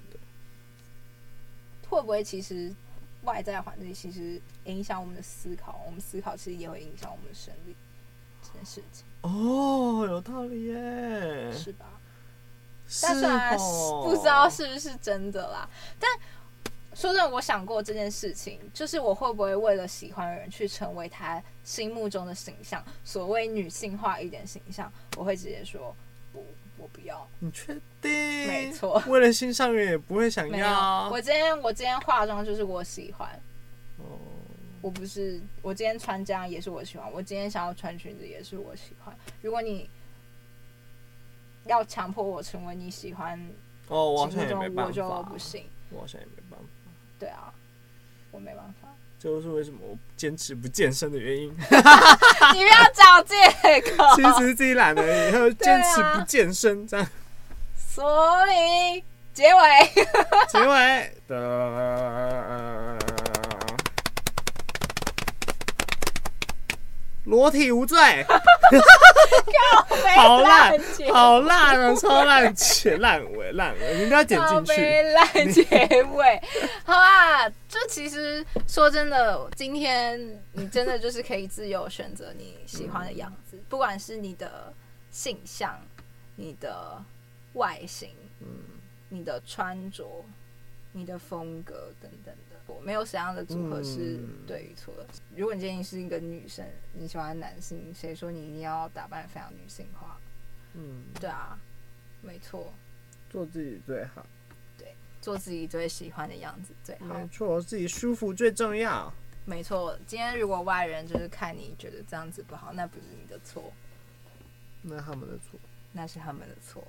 [1.89, 2.71] 会不会其实
[3.23, 5.81] 外在环境其实影响我们的思考？
[5.85, 7.75] 我们思考其实也会影响我们的生理
[8.43, 9.05] 这件事情。
[9.21, 11.99] 哦，有道理耶，是吧？
[13.01, 15.67] 但虽然不知道是不是真的啦，
[15.99, 16.09] 但。
[16.93, 25.95] 说真的，我想过这件事情，就是我会不会为了喜欢的人去成为他心目中的形象，所谓女性化一点形象，我会直接说
[26.33, 26.45] 不
[26.77, 27.27] 我不要。
[27.39, 28.11] 你确定？
[28.47, 29.01] 没错。
[29.07, 31.09] 为了心上人也不会想要。
[31.09, 33.29] 我今天我今天化妆就是我喜欢。
[33.97, 34.19] 哦。
[34.81, 37.09] 我不是，我今天穿这样也是我喜欢。
[37.13, 39.15] 我今天想要穿裙子也是我喜欢。
[39.41, 39.87] 如果你
[41.67, 43.39] 要强迫我成为你喜欢，
[43.87, 44.85] 哦，我好像也没办法。
[44.87, 45.65] 我就不行。
[45.91, 46.65] 我好像也没办法。
[47.21, 47.53] 对啊，
[48.31, 48.87] 我没办法。
[49.19, 51.49] 这就是为什么我坚持不健身的原因。
[51.53, 53.35] 你不要找借
[53.95, 54.03] 口。
[54.15, 57.07] 其实是自己懒而已，然后坚持不健身这样。
[57.77, 58.03] 所
[58.47, 59.61] 以结尾，
[60.49, 61.37] 结尾的
[67.31, 67.97] 裸体无罪。
[70.15, 70.77] 好烂，
[71.13, 71.95] 好烂啊！
[71.95, 75.01] 超烂，切烂尾，烂尾，你不要剪进去。
[75.01, 75.63] 烂结
[76.13, 76.41] 尾，
[76.83, 77.47] 好啊！
[77.69, 80.19] 就其实说真的，今天
[80.51, 84.73] 你真的就是可以自由选择你喜欢的样子，不管是你的
[85.09, 85.79] 性向、
[86.35, 87.01] 你的
[87.53, 88.09] 外形、
[88.41, 88.47] 嗯，
[89.07, 90.05] 你的穿着、
[90.91, 92.35] 你的风格等等
[92.79, 92.85] 的。
[92.85, 95.05] 没有什么样的组合是对与错的。
[95.35, 100.19] 如果你今天是一个女生，你喜欢男性，谁说你一定要打扮非常女性化？
[100.73, 101.59] 嗯，对啊，
[102.21, 102.73] 没错，
[103.29, 104.25] 做自己最好。
[104.77, 107.13] 对，做自己最喜欢的样子最好。
[107.13, 109.11] 没错，自己舒服最重要。
[109.43, 113.73] 没错，今天如果外人就是看你觉得这样子不好，那不是你的错，
[114.83, 115.59] 那他们的错，
[115.91, 116.87] 那是他们的错。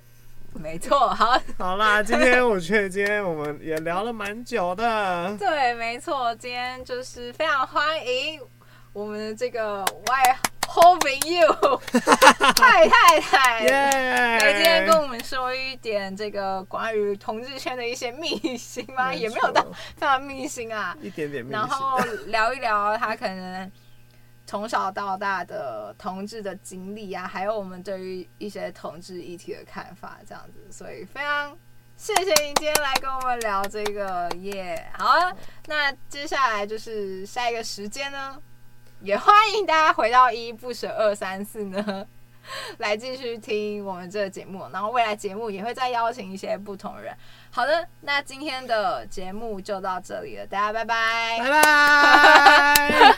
[0.59, 5.35] 没错，好，好啦，今天我觉得今天我们也聊了蛮久的。
[5.39, 8.39] 对，没错，今天就是非常欢迎
[8.93, 11.81] 我们的这个外好朋友
[12.55, 19.13] 蔡太太太来今天跟我们说一点这个关于同志圈的一些秘辛吗？
[19.13, 19.61] 也没有到
[19.97, 21.59] 非常秘辛啊，一点点秘辛。
[21.59, 23.71] 然后聊一聊他可能。
[24.45, 31.57] 从小到大的同志的经历啊，还有我们对于一些同志议题的看法，这样子，所以非常
[31.95, 34.85] 谢谢你今天来跟我们聊这个耶。
[34.97, 35.31] 好啊，
[35.67, 38.37] 那接下来就是下一个时间呢，
[39.01, 42.05] 也欢迎大家回到一不舍二三四呢，
[42.79, 47.15] 来继续听我们这个节目，然后未来节目也会再邀请一些不同人。
[47.49, 53.15] 好的，那今天的节目就到这里了，大家拜拜，拜拜。